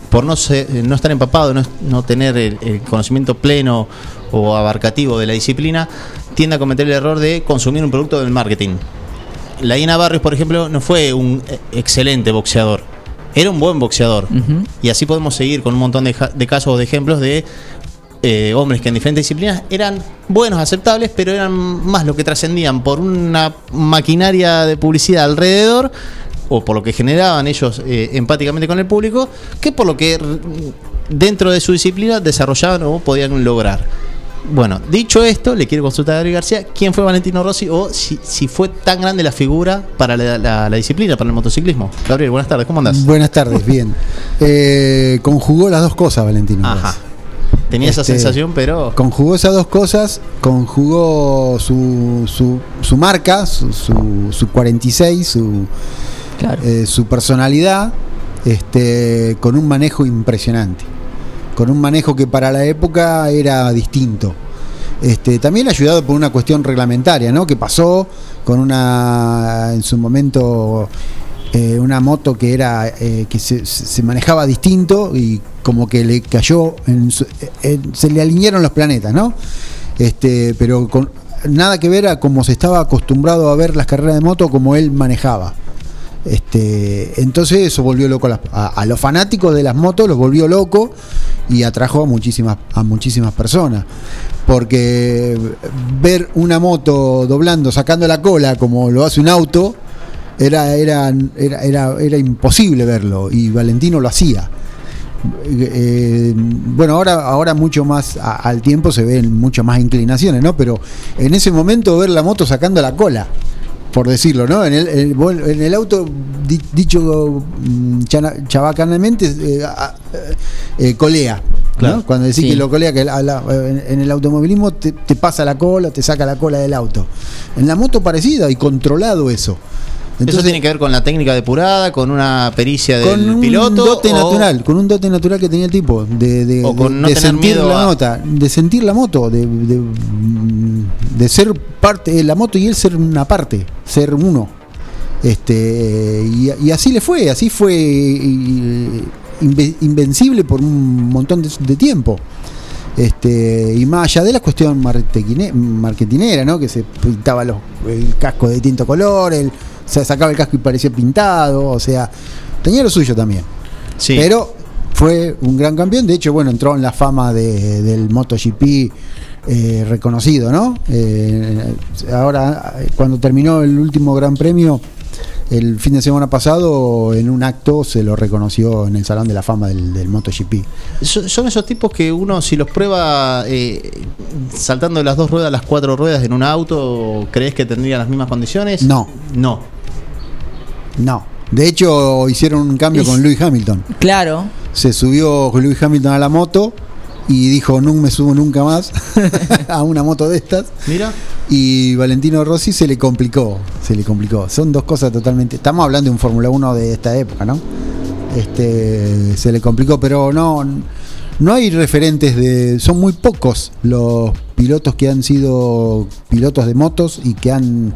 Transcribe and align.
por 0.10 0.24
no, 0.24 0.36
ser- 0.36 0.70
no 0.72 0.96
estar 0.96 1.12
empapado, 1.12 1.54
no, 1.54 1.64
no 1.82 2.04
tener 2.04 2.38
el, 2.38 2.58
el 2.62 2.82
conocimiento 2.82 3.36
pleno 3.36 3.88
o 4.32 4.56
abarcativo 4.56 5.20
de 5.20 5.26
la 5.28 5.34
disciplina, 5.34 5.90
tiende 6.36 6.56
a 6.56 6.60
cometer 6.60 6.88
el 6.88 6.94
error 6.94 7.20
de 7.20 7.44
consumir 7.44 7.84
un 7.84 7.92
producto 7.92 8.20
del 8.22 8.30
marketing. 8.30 8.78
La 9.64 9.78
Ina 9.78 9.98
Barrios, 9.98 10.22
por 10.22 10.34
ejemplo, 10.34 10.70
no 10.70 10.82
fue 10.82 11.14
un 11.14 11.42
eh, 11.48 11.60
excelente 11.72 12.32
boxeador. 12.32 12.82
Era 13.36 13.50
un 13.50 13.60
buen 13.60 13.80
boxeador. 13.80 14.28
Y 14.84 14.90
así 14.90 15.08
podemos 15.08 15.34
seguir 15.34 15.64
con 15.64 15.74
un 15.74 15.80
montón 15.80 16.04
de, 16.04 16.16
de 16.36 16.48
casos 16.48 16.76
o 16.76 16.78
de 16.78 16.84
ejemplos 16.84 17.20
de 17.20 17.44
eh, 18.22 18.54
hombres 18.54 18.80
que 18.80 18.90
en 18.90 18.94
diferentes 18.94 19.26
disciplinas 19.26 19.64
eran 19.70 19.98
buenos, 20.30 20.60
aceptables, 20.60 21.10
pero 21.10 21.32
eran 21.32 21.52
más 21.52 22.06
lo 22.06 22.16
que 22.16 22.24
trascendían 22.24 22.84
por 22.84 23.00
una 23.00 23.54
maquinaria 23.72 24.66
de 24.66 24.78
publicidad 24.78 25.26
alrededor 25.26 25.92
o 26.48 26.64
por 26.64 26.76
lo 26.76 26.84
que 26.84 26.94
generaban 26.94 27.48
ellos 27.48 27.82
eh, 27.86 28.12
empáticamente 28.14 28.68
con 28.68 28.78
el 28.78 28.86
público, 28.86 29.28
que 29.60 29.72
por 29.72 29.88
lo 29.88 29.98
que 29.98 30.20
dentro 31.10 31.52
de 31.52 31.60
su 31.60 31.72
disciplina 31.72 32.20
desarrollaban 32.20 32.84
o 32.84 33.00
podían 33.00 33.44
lograr. 33.44 33.84
Bueno, 34.52 34.82
dicho 34.92 35.24
esto, 35.24 35.56
le 35.56 35.68
quiero 35.68 35.84
consultar 35.86 36.16
a 36.16 36.18
Gabriel 36.18 36.34
García 36.36 36.66
quién 36.76 36.94
fue 36.94 37.04
Valentino 37.04 37.42
Rossi 37.44 37.70
o 37.70 37.90
si, 37.94 38.20
si 38.22 38.48
fue 38.50 38.68
tan 38.68 39.00
grande 39.00 39.24
la 39.24 39.32
figura 39.32 39.82
para 39.98 40.18
la, 40.18 40.38
la- 40.38 40.70
la 40.70 40.76
disciplina, 40.78 41.16
para 41.16 41.30
el 41.30 41.34
motociclismo. 41.34 41.90
Gabriel, 42.10 42.32
buenas 42.32 42.50
tardes, 42.50 42.68
¿cómo 42.68 42.80
andás? 42.80 43.06
Buenas 43.06 43.32
tardes, 43.32 43.66
bien. 43.66 43.96
Eh, 44.40 45.20
conjugó 45.22 45.70
las 45.70 45.82
dos 45.82 45.96
cosas, 45.96 46.26
Valentino. 46.26 46.68
Ajá. 46.68 46.96
Tenía 47.70 47.90
esa 47.90 48.02
Este, 48.02 48.14
sensación, 48.14 48.52
pero 48.54 48.92
Conjugó 48.96 49.34
esas 49.36 49.54
dos 49.54 49.68
cosas, 49.68 50.20
conjugó 50.42 51.58
su, 51.60 52.24
su, 52.28 52.60
su 52.82 52.98
marca, 52.98 53.46
su, 53.46 53.72
su, 53.72 54.28
su 54.32 54.48
46, 54.50 55.26
su, 55.28 55.66
eh, 56.64 56.84
su 56.86 57.06
personalidad, 57.06 57.94
este, 58.46 59.38
con 59.40 59.56
un 59.56 59.68
manejo 59.68 60.06
impresionante. 60.06 60.84
Con 61.56 61.70
un 61.70 61.80
manejo 61.80 62.16
que 62.16 62.28
para 62.28 62.52
la 62.52 62.66
época 62.66 63.30
era 63.30 63.72
distinto. 63.72 64.34
Este, 65.02 65.38
también 65.40 65.68
ayudado 65.68 66.04
por 66.04 66.16
una 66.16 66.32
cuestión 66.32 66.64
reglamentaria, 66.64 67.32
¿no? 67.32 67.46
Que 67.46 67.56
pasó 67.56 68.08
con 68.44 68.60
una, 68.60 69.72
en 69.74 69.84
su 69.84 69.98
momento, 69.98 70.88
eh, 71.52 71.78
una 71.80 72.00
moto 72.00 72.36
que 72.38 72.54
era 72.54 72.88
eh, 72.88 73.26
que 73.30 73.38
se, 73.38 73.66
se 73.66 74.02
manejaba 74.04 74.46
distinto 74.46 75.12
y 75.16 75.42
como 75.62 75.88
que 75.88 76.04
le 76.06 76.22
cayó, 76.22 76.76
en 76.88 77.12
su- 77.12 77.28
se 77.94 78.10
le 78.10 78.22
alinearon 78.22 78.62
los 78.62 78.72
planetas, 78.72 79.14
¿no? 79.14 79.34
Este, 80.00 80.56
pero 80.58 80.88
con 80.88 81.10
nada 81.50 81.78
que 81.78 81.90
ver 81.90 82.08
a 82.08 82.20
cómo 82.20 82.44
se 82.44 82.54
estaba 82.54 82.80
acostumbrado 82.80 83.50
a 83.50 83.56
ver 83.56 83.76
las 83.76 83.86
carreras 83.86 84.16
de 84.16 84.22
moto 84.22 84.50
como 84.50 84.76
él 84.76 84.92
manejaba. 84.92 85.54
Este, 86.26 87.22
entonces 87.22 87.60
eso 87.60 87.84
volvió 87.84 88.08
loco 88.08 88.30
a, 88.52 88.86
los 88.86 89.00
fanáticos 89.00 89.54
de 89.54 89.64
las 89.64 89.76
motos, 89.76 90.08
los 90.08 90.18
volvió 90.18 90.48
loco 90.48 90.92
y 91.50 91.64
atrajo 91.64 92.04
a 92.04 92.06
muchísimas, 92.06 92.58
a 92.74 92.84
muchísimas 92.84 93.34
personas. 93.34 93.86
Porque 94.48 95.38
ver 96.02 96.30
una 96.36 96.60
moto 96.60 97.26
doblando, 97.28 97.72
sacando 97.72 98.08
la 98.08 98.22
cola 98.22 98.56
como 98.56 98.90
lo 98.90 99.04
hace 99.04 99.20
un 99.20 99.30
auto, 99.30 99.76
era, 100.40 100.76
era, 100.76 101.14
era, 101.38 101.64
era, 101.64 101.96
era 102.00 102.18
imposible 102.18 102.86
verlo 102.86 103.30
y 103.32 103.50
Valentino 103.50 104.00
lo 104.00 104.08
hacía. 104.08 104.50
Eh, 105.46 106.34
bueno, 106.36 106.96
ahora, 106.96 107.14
ahora 107.26 107.54
mucho 107.54 107.86
más 107.86 108.18
al 108.18 108.62
tiempo 108.62 108.92
se 108.92 109.06
ven 109.06 109.34
muchas 109.34 109.64
más 109.64 109.80
inclinaciones, 109.80 110.44
¿no? 110.44 110.56
Pero 110.58 110.80
en 111.18 111.34
ese 111.34 111.52
momento 111.52 111.98
ver 111.98 112.10
la 112.10 112.24
moto 112.24 112.46
sacando 112.46 112.82
la 112.82 112.96
cola, 112.96 113.28
por 113.94 114.08
decirlo, 114.08 114.48
¿no? 114.48 114.66
En 114.66 114.74
el, 114.74 114.88
en- 114.88 115.18
vos 115.18 115.34
en 115.34 115.62
el 115.62 115.74
auto, 115.74 116.06
di- 116.48 116.60
dicho 116.74 117.00
mm, 117.62 118.04
chabacanamente, 118.48 119.26
eh, 119.40 119.64
a- 119.64 119.96
eh, 120.80 120.96
colea. 120.96 121.42
¿no? 121.76 121.80
Claro. 121.80 122.04
Cuando 122.06 122.28
decís 122.28 122.44
Sí. 122.44 122.50
que 122.52 122.56
lo 122.56 122.70
colea, 122.70 122.94
que 122.94 123.04
la- 123.04 123.22
la- 123.24 123.44
en, 123.50 123.84
en 123.88 124.02
el 124.02 124.12
automovilismo 124.12 124.72
te, 124.74 124.92
te 124.92 125.16
pasa 125.16 125.44
la 125.46 125.58
cola, 125.58 125.90
te 125.92 126.02
saca 126.02 126.26
la 126.26 126.36
cola 126.36 126.60
del 126.60 126.74
auto. 126.74 127.06
En 127.58 127.68
la 127.68 127.76
moto 127.76 128.02
parecido 128.02 128.50
y 128.50 128.56
controlado 128.56 129.30
eso. 129.30 129.58
Eso 130.20 130.44
tiene 130.44 130.62
que 130.62 130.68
ver 130.68 130.78
con 130.80 130.92
la 130.92 131.04
técnica 131.04 131.34
depurada, 131.34 131.92
con 131.92 132.12
una 132.12 132.52
pericia 132.56 133.00
del 133.00 133.10
con 133.10 133.30
un 133.30 133.42
piloto. 133.42 133.86
dote 133.86 134.12
o- 134.14 134.16
natural, 134.16 134.64
con 134.64 134.78
un 134.78 134.88
dote 134.88 135.10
natural 135.10 135.40
que 135.40 135.50
tenía 135.50 135.66
el 135.66 135.72
tipo, 135.72 136.06
de, 136.06 136.46
de- 136.46 136.64
O 136.64 136.76
con 136.76 136.94
de- 136.96 137.02
no 137.02 137.08
de 137.08 137.14
tener 137.16 137.30
sentir 137.32 137.56
miedo 137.56 137.70
la 137.70 137.82
a- 137.82 137.86
nota, 137.86 138.22
de 138.24 138.50
sentir 138.50 138.84
la 138.84 138.94
moto, 138.94 139.30
de, 139.30 139.40
de, 139.46 139.78
mm, 139.80 140.86
ser 141.28 141.52
parte 141.80 142.12
de 142.12 142.24
la 142.24 142.36
moto 142.36 142.58
y 142.58 142.68
él 142.68 142.76
ser 142.76 142.96
una 142.96 143.26
parte, 143.26 143.66
ser 143.86 144.14
uno. 144.14 144.48
Este 145.24 146.24
y, 146.30 146.52
y 146.68 146.72
así 146.72 146.92
le 146.92 147.00
fue, 147.02 147.30
así 147.30 147.50
fue 147.50 147.74
invencible 149.82 150.44
por 150.44 150.62
un 150.62 151.10
montón 151.10 151.42
de, 151.42 151.50
de 151.60 151.76
tiempo. 151.76 152.18
Este, 152.96 153.74
y 153.76 153.86
más 153.88 154.04
allá 154.06 154.24
de 154.24 154.34
la 154.34 154.40
cuestión 154.40 154.80
marketinera, 154.80 156.46
¿no? 156.46 156.60
Que 156.60 156.70
se 156.70 156.84
pintaba 156.84 157.44
los, 157.44 157.58
el 157.88 158.16
casco 158.20 158.48
de 158.48 158.54
distinto 158.56 158.86
color, 158.86 159.34
el, 159.34 159.52
se 159.86 160.04
sacaba 160.06 160.32
el 160.32 160.38
casco 160.38 160.56
y 160.56 160.60
parecía 160.60 160.90
pintado, 160.90 161.68
o 161.70 161.80
sea, 161.80 162.10
tenía 162.62 162.84
lo 162.84 162.90
suyo 162.90 163.16
también. 163.16 163.44
Pero 164.20 164.54
fue 164.94 165.36
un 165.42 165.58
gran 165.58 165.76
campeón, 165.76 166.06
de 166.08 166.14
hecho, 166.14 166.34
bueno, 166.34 166.50
entró 166.52 166.76
en 166.76 166.82
la 166.82 166.92
fama 166.92 167.34
de- 167.34 167.82
del 167.82 168.10
MotoGP 168.10 168.92
eh, 169.48 169.86
reconocido, 169.90 170.52
¿no? 170.52 170.74
Eh, 170.90 171.74
ahora, 172.14 172.76
cuando 172.96 173.18
terminó 173.18 173.62
el 173.62 173.78
último 173.78 174.14
Gran 174.16 174.36
Premio, 174.36 174.80
el 175.52 175.80
fin 175.80 175.94
de 175.94 176.02
semana 176.02 176.30
pasado, 176.30 177.14
en 177.14 177.30
un 177.30 177.44
acto 177.44 177.84
se 177.84 178.02
lo 178.04 178.16
reconoció 178.16 178.88
en 178.88 178.96
el 178.96 179.04
Salón 179.06 179.28
de 179.28 179.34
la 179.34 179.44
Fama 179.44 179.68
del, 179.68 179.94
del 179.94 180.08
MotoGP. 180.08 180.64
Son 181.02 181.28
son 181.28 181.48
esos 181.48 181.66
tipos 181.66 181.92
que 181.92 182.10
uno, 182.12 182.42
si 182.42 182.56
los 182.56 182.70
prueba 182.72 183.44
eh, 183.46 183.92
saltando 184.56 185.00
de 185.00 185.04
las 185.04 185.18
dos 185.18 185.30
ruedas 185.30 185.50
a 185.50 185.52
las 185.52 185.64
cuatro 185.64 185.96
ruedas 185.98 186.24
en 186.24 186.32
un 186.34 186.42
auto, 186.42 187.28
¿crees 187.30 187.54
que 187.54 187.66
tendrían 187.66 188.00
las 188.00 188.08
mismas 188.08 188.30
condiciones? 188.30 188.82
No. 188.84 189.08
No. 189.36 189.60
No. 190.98 191.26
De 191.52 191.68
hecho, 191.68 192.28
hicieron 192.30 192.70
un 192.70 192.78
cambio 192.78 193.02
Es- 193.04 193.08
con 193.08 193.22
Lewis 193.22 193.40
Hamilton. 193.42 193.84
Claro. 194.00 194.46
Se 194.74 194.92
subió 194.94 195.52
Lewis 195.60 195.82
Hamilton 195.82 196.14
a 196.14 196.20
la 196.20 196.30
moto 196.30 196.74
y 197.28 197.50
dijo, 197.50 197.80
no 197.80 197.94
me 197.94 198.10
subo 198.12 198.34
nunca 198.34 198.64
más 198.64 198.92
a 199.68 199.84
una 199.84 200.02
moto 200.04 200.28
de 200.28 200.38
estas. 200.38 200.66
Mira. 200.88 201.12
Y 201.50 201.96
Valentino 201.96 202.44
Rossi 202.44 202.72
se 202.74 202.88
le 202.88 202.98
complicó, 202.98 203.60
se 203.86 203.96
le 203.96 204.04
complicó. 204.04 204.50
Son 204.50 204.72
dos 204.72 204.84
cosas 204.84 205.12
totalmente... 205.12 205.58
Estamos 205.58 205.84
hablando 205.86 206.06
de 206.10 206.12
un 206.12 206.20
Fórmula 206.20 206.50
1 206.50 206.74
de 206.74 206.94
esta 206.94 207.16
época, 207.18 207.46
¿no? 207.46 207.60
Este, 208.36 209.38
se 209.38 209.52
le 209.52 209.62
complicó, 209.62 210.00
pero 210.00 210.34
no, 210.34 210.64
no 211.40 211.54
hay 211.54 211.70
referentes 211.70 212.36
de... 212.36 212.80
Son 212.80 213.00
muy 213.00 213.14
pocos 213.14 213.72
los 213.84 214.32
pilotos 214.56 214.96
que 214.96 215.10
han 215.10 215.22
sido 215.22 216.08
pilotos 216.30 216.66
de 216.66 216.74
motos 216.74 217.22
y 217.24 217.36
que 217.36 217.52
han... 217.52 217.94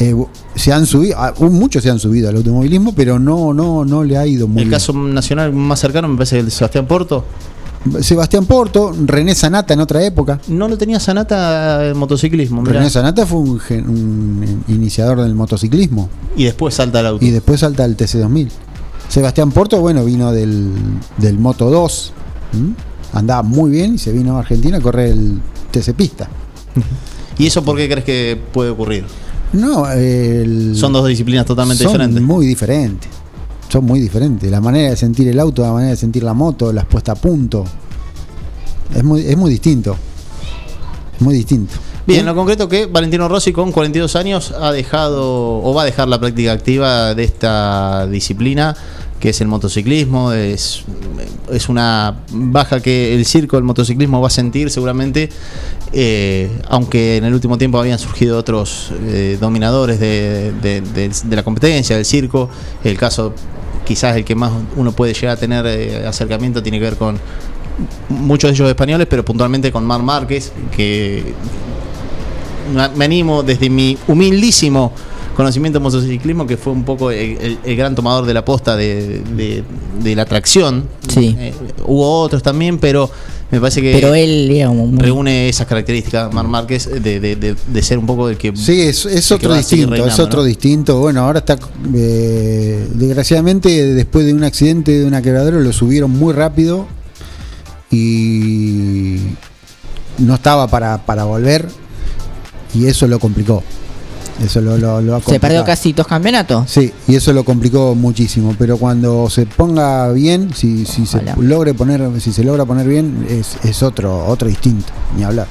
eh, 0.00 0.14
se 0.54 0.72
han 0.72 0.86
subido, 0.86 1.16
ah, 1.18 1.32
muchos 1.38 1.82
se 1.82 1.90
han 1.90 1.98
subido 1.98 2.28
al 2.28 2.36
automovilismo, 2.36 2.92
pero 2.94 3.18
no, 3.18 3.52
no, 3.54 3.84
no 3.84 4.02
le 4.04 4.16
ha 4.16 4.26
ido 4.26 4.46
muy 4.48 4.62
El 4.62 4.68
bien. 4.68 4.78
caso 4.78 4.92
nacional 4.92 5.52
más 5.52 5.78
cercano 5.80 6.08
me 6.08 6.16
parece 6.16 6.38
el 6.40 6.46
de 6.46 6.50
Sebastián 6.50 6.86
Porto. 6.86 7.24
Sebastián 8.00 8.46
Porto, 8.46 8.94
René 9.04 9.34
Sanata 9.34 9.74
en 9.74 9.80
otra 9.80 10.02
época. 10.02 10.40
No 10.48 10.68
lo 10.68 10.78
tenía 10.78 10.98
Sanata 10.98 11.86
en 11.86 11.96
motociclismo. 11.98 12.62
mirá. 12.62 12.74
René 12.78 12.88
Sanata 12.88 13.26
fue 13.26 13.38
un, 13.40 13.60
un 13.70 14.64
iniciador 14.68 15.20
del 15.20 15.34
motociclismo. 15.34 16.08
Y 16.34 16.44
después 16.44 16.74
salta 16.74 17.00
al 17.00 17.06
auto. 17.06 17.24
Y 17.24 17.30
después 17.30 17.60
salta 17.60 17.84
al 17.84 17.94
TC2000. 17.96 18.48
Sebastián 19.08 19.52
Porto, 19.52 19.80
bueno, 19.80 20.02
vino 20.04 20.32
del, 20.32 20.70
del 21.18 21.38
Moto 21.38 21.70
2. 21.70 22.12
¿m? 22.54 22.74
Andaba 23.12 23.42
muy 23.42 23.70
bien 23.70 23.96
y 23.96 23.98
se 23.98 24.12
vino 24.12 24.36
a 24.36 24.40
Argentina 24.40 24.78
a 24.78 24.80
correr 24.80 25.10
el 25.10 25.40
TC 25.70 25.92
Pista. 25.94 26.28
¿Y 27.38 27.46
eso 27.46 27.62
por 27.62 27.76
qué 27.76 27.86
crees 27.88 28.04
que 28.04 28.40
puede 28.52 28.70
ocurrir? 28.70 29.04
No, 29.52 29.90
el- 29.90 30.74
Son 30.76 30.92
dos 30.92 31.06
disciplinas 31.06 31.46
totalmente 31.46 31.82
son 31.84 31.92
diferentes. 31.92 32.22
Muy 32.22 32.46
diferentes. 32.46 33.10
Son 33.68 33.84
muy 33.84 34.00
diferentes. 34.00 34.50
La 34.50 34.60
manera 34.60 34.90
de 34.90 34.96
sentir 34.96 35.28
el 35.28 35.38
auto, 35.40 35.62
la 35.62 35.72
manera 35.72 35.90
de 35.90 35.96
sentir 35.96 36.22
la 36.22 36.34
moto, 36.34 36.72
la 36.72 36.84
puesta 36.84 37.12
a 37.12 37.14
punto. 37.14 37.64
Es 38.94 39.02
muy, 39.02 39.20
es 39.22 39.36
muy 39.36 39.50
distinto. 39.50 39.96
Es 41.16 41.20
muy 41.22 41.34
distinto. 41.34 41.74
Bien, 42.06 42.20
en 42.20 42.26
lo 42.26 42.34
concreto 42.34 42.68
que 42.68 42.84
Valentino 42.86 43.28
Rossi 43.28 43.52
con 43.52 43.72
42 43.72 44.14
años 44.16 44.52
ha 44.60 44.72
dejado 44.72 45.62
o 45.62 45.72
va 45.72 45.82
a 45.82 45.84
dejar 45.86 46.06
la 46.08 46.20
práctica 46.20 46.52
activa 46.52 47.14
de 47.14 47.24
esta 47.24 48.06
disciplina 48.06 48.76
que 49.24 49.30
es 49.30 49.40
el 49.40 49.48
motociclismo, 49.48 50.32
es, 50.32 50.84
es 51.50 51.70
una 51.70 52.14
baja 52.30 52.80
que 52.80 53.14
el 53.14 53.24
circo 53.24 53.56
del 53.56 53.64
motociclismo 53.64 54.20
va 54.20 54.26
a 54.26 54.30
sentir 54.30 54.68
seguramente, 54.68 55.30
eh, 55.94 56.50
aunque 56.68 57.16
en 57.16 57.24
el 57.24 57.32
último 57.32 57.56
tiempo 57.56 57.78
habían 57.78 57.98
surgido 57.98 58.36
otros 58.36 58.92
eh, 59.06 59.38
dominadores 59.40 59.98
de, 59.98 60.52
de- 60.60 61.10
la 61.34 61.42
competencia, 61.42 61.96
del 61.96 62.04
circo, 62.04 62.50
el 62.84 62.98
caso 62.98 63.32
quizás 63.86 64.14
el 64.14 64.26
que 64.26 64.34
más 64.34 64.52
uno 64.76 64.92
puede 64.92 65.14
llegar 65.14 65.38
a 65.38 65.40
tener 65.40 65.64
eh, 65.68 66.06
acercamiento 66.06 66.62
tiene 66.62 66.78
que 66.78 66.84
ver 66.84 66.96
con 66.96 67.18
muchos 68.10 68.50
de 68.50 68.56
ellos 68.56 68.68
españoles, 68.68 69.06
pero 69.08 69.24
puntualmente 69.24 69.72
con 69.72 69.86
Mar 69.86 70.02
Márquez, 70.02 70.52
que 70.76 71.32
me 72.94 73.04
animo 73.06 73.42
desde 73.42 73.70
mi 73.70 73.96
humildísimo 74.06 74.92
conocimiento 75.34 75.78
de 75.78 75.82
motociclismo, 75.82 76.46
que 76.46 76.56
fue 76.56 76.72
un 76.72 76.84
poco 76.84 77.10
el, 77.10 77.36
el- 77.40 77.58
el 77.64 77.76
gran 77.76 77.94
tomador 77.94 78.24
de 78.26 78.34
la 78.34 78.44
posta 78.44 78.76
de, 78.76 79.20
de- 79.36 79.64
de 80.02 80.14
la 80.16 80.24
tracción. 80.24 80.84
Sí. 81.08 81.36
Eh, 81.38 81.52
hubo 81.86 82.20
otros 82.20 82.42
también, 82.42 82.78
pero 82.78 83.10
Me 83.50 83.60
parece 83.60 83.82
que 83.82 83.92
Pero 83.92 84.14
él 84.14 84.50
muy- 84.70 84.98
reúne 84.98 85.48
esas 85.48 85.66
características, 85.68 86.32
Mar 86.32 86.48
Márquez, 86.48 86.88
de, 86.90 87.20
de- 87.20 87.36
de- 87.36 87.54
de 87.68 87.82
ser 87.82 87.98
un 87.98 88.06
poco 88.06 88.28
el 88.28 88.36
que. 88.36 88.52
Sí, 88.56 88.80
es, 88.80 89.04
es 89.06 89.30
otro 89.30 89.54
distinto, 89.54 89.94
es 89.94 90.18
otro 90.18 90.40
¿no? 90.40 90.44
distinto. 90.46 90.98
Bueno, 90.98 91.20
ahora 91.20 91.38
está, 91.40 91.56
eh, 91.94 92.88
desgraciadamente, 92.94 93.94
después 93.94 94.26
de 94.26 94.34
un 94.34 94.42
accidente 94.42 94.98
de 94.98 95.04
una 95.04 95.22
quebradera, 95.22 95.58
lo 95.60 95.72
subieron 95.72 96.10
muy 96.10 96.32
rápido 96.32 96.86
y 97.90 99.18
no 100.18 100.34
estaba 100.34 100.66
para, 100.68 101.04
para 101.04 101.24
volver 101.24 101.68
y 102.74 102.86
eso 102.86 103.06
lo 103.06 103.18
complicó. 103.20 103.62
Eso 104.42 104.60
lo, 104.60 104.76
lo, 104.76 105.00
lo 105.00 105.20
Se 105.20 105.38
perdió 105.38 105.64
casi 105.64 105.92
dos 105.92 106.06
campeonatos. 106.06 106.68
Sí, 106.70 106.92
y 107.06 107.14
eso 107.14 107.32
lo 107.32 107.44
complicó 107.44 107.94
muchísimo. 107.94 108.54
Pero 108.58 108.76
cuando 108.76 109.30
se 109.30 109.46
ponga 109.46 110.10
bien, 110.12 110.52
si, 110.54 110.84
si 110.86 111.06
se 111.06 111.22
logre 111.38 111.74
poner, 111.74 112.20
si 112.20 112.32
se 112.32 112.42
logra 112.42 112.64
poner 112.64 112.86
bien, 112.88 113.26
es, 113.28 113.56
es 113.64 113.82
otro, 113.82 114.26
otro 114.26 114.48
distinto, 114.48 114.92
ni 115.16 115.24
hablar. 115.24 115.46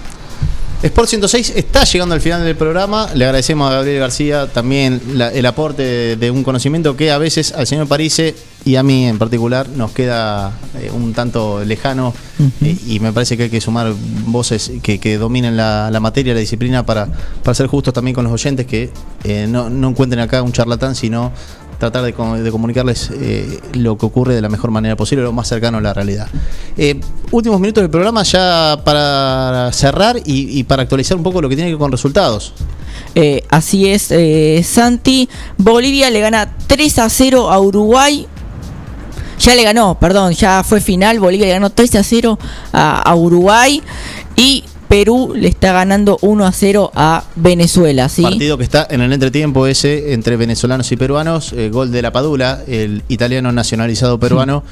Sport 0.83 1.07
106 1.09 1.53
está 1.55 1.85
llegando 1.85 2.13
al 2.13 2.19
final 2.19 2.43
del 2.43 2.57
programa. 2.57 3.07
Le 3.15 3.23
agradecemos 3.23 3.69
a 3.71 3.75
Gabriel 3.75 3.99
García 3.99 4.47
también 4.47 5.01
la- 5.13 5.29
el 5.31 5.45
aporte 5.45 5.81
de, 5.81 6.15
de 6.17 6.29
un 6.29 6.43
conocimiento 6.43 6.97
que 6.97 7.09
a 7.09 7.17
veces 7.17 7.53
al 7.53 7.65
señor 7.67 7.87
Parise 7.87 8.35
y 8.65 8.75
a 8.75 8.83
mí 8.83 9.05
en 9.07 9.17
particular 9.17 9.69
nos 9.69 9.91
queda 9.91 10.51
eh, 10.77 10.91
un 10.93 11.13
tanto 11.13 11.63
lejano 11.63 12.13
eh, 12.61 12.75
y 12.85 12.99
me 12.99 13.13
parece 13.13 13.37
que 13.37 13.43
hay 13.43 13.49
que 13.49 13.61
sumar 13.61 13.93
voces 14.25 14.73
que, 14.81 14.99
que 14.99 15.17
dominen 15.17 15.55
la, 15.55 15.89
la 15.89 16.01
materia, 16.01 16.33
la 16.33 16.41
disciplina 16.41 16.85
para, 16.85 17.07
para 17.43 17.55
ser 17.55 17.67
justos 17.67 17.93
también 17.93 18.13
con 18.15 18.25
los 18.25 18.33
oyentes 18.33 18.65
que 18.65 18.91
eh, 19.23 19.47
no, 19.49 19.69
no 19.69 19.87
encuentren 19.89 20.21
acá 20.21 20.41
un 20.41 20.51
charlatán, 20.51 20.95
sino 20.95 21.31
tratar 21.83 22.03
de, 22.03 22.13
co- 22.13 22.35
de 22.37 22.49
comunicarles 22.51 23.09
eh, 23.13 23.59
lo 23.73 23.97
que 23.97 24.05
ocurre 24.05 24.33
de 24.35 24.41
la 24.41 24.47
mejor 24.47 24.71
manera 24.71 24.95
posible, 24.95 25.23
lo 25.23 25.33
más 25.33 25.47
cercano 25.49 25.79
a 25.79 25.81
la 25.81 25.93
realidad. 25.93 26.27
Eh, 26.77 26.99
últimos 27.31 27.59
minutos 27.59 27.81
del 27.83 27.89
programa 27.91 28.23
ya 28.23 28.79
para 28.85 29.69
cerrar 29.73 30.17
y, 30.23 30.63
para 30.63 30.83
actualizar 30.83 31.17
un 31.17 31.23
poco 31.23 31.41
lo 31.41 31.49
que 31.49 31.55
tiene 31.55 31.69
que 31.69 31.75
ver 31.75 31.79
con 31.79 31.91
resultados. 31.91 32.53
Eh, 33.15 33.43
así 33.49 33.89
es, 33.89 34.13
Santi. 34.65 35.27
Bolivia 35.57 36.09
le 36.09 36.21
gana 36.21 36.55
3 36.67 36.99
a 36.99 37.09
0 37.09 37.51
a 37.51 37.59
Uruguay. 37.59 38.27
Ya 39.39 39.55
le 39.55 39.63
ganó, 39.63 39.99
perdón, 39.99 40.31
ya 40.33 40.63
fue 40.63 40.79
final. 40.79 41.19
Bolivia 41.19 41.47
le 41.47 41.53
ganó 41.53 41.69
3 41.69 41.95
a 41.95 42.03
0 42.03 42.39
a, 42.71 43.01
a 43.01 43.15
Uruguay. 43.15 43.81
Y 44.37 44.63
Perú 44.93 45.33
le 45.35 45.47
está 45.47 45.73
ganando 45.73 46.19
1 46.21 46.45
a 46.45 46.51
0 46.51 46.91
a 46.93 47.23
Venezuela. 47.35 48.09
¿sí? 48.09 48.21
Partido 48.21 48.59
que 48.59 48.63
está 48.63 48.85
en 48.91 49.01
el 49.01 49.11
entretiempo 49.11 49.65
ese 49.65 50.13
entre 50.13 50.37
venezolanos 50.37 50.91
y 50.91 50.97
peruanos, 50.97 51.51
eh, 51.53 51.71
gol 51.71 51.91
de 51.91 52.03
la 52.03 52.11
Padula, 52.11 52.61
el 52.67 53.01
italiano 53.07 53.51
nacionalizado 53.51 54.19
peruano, 54.19 54.63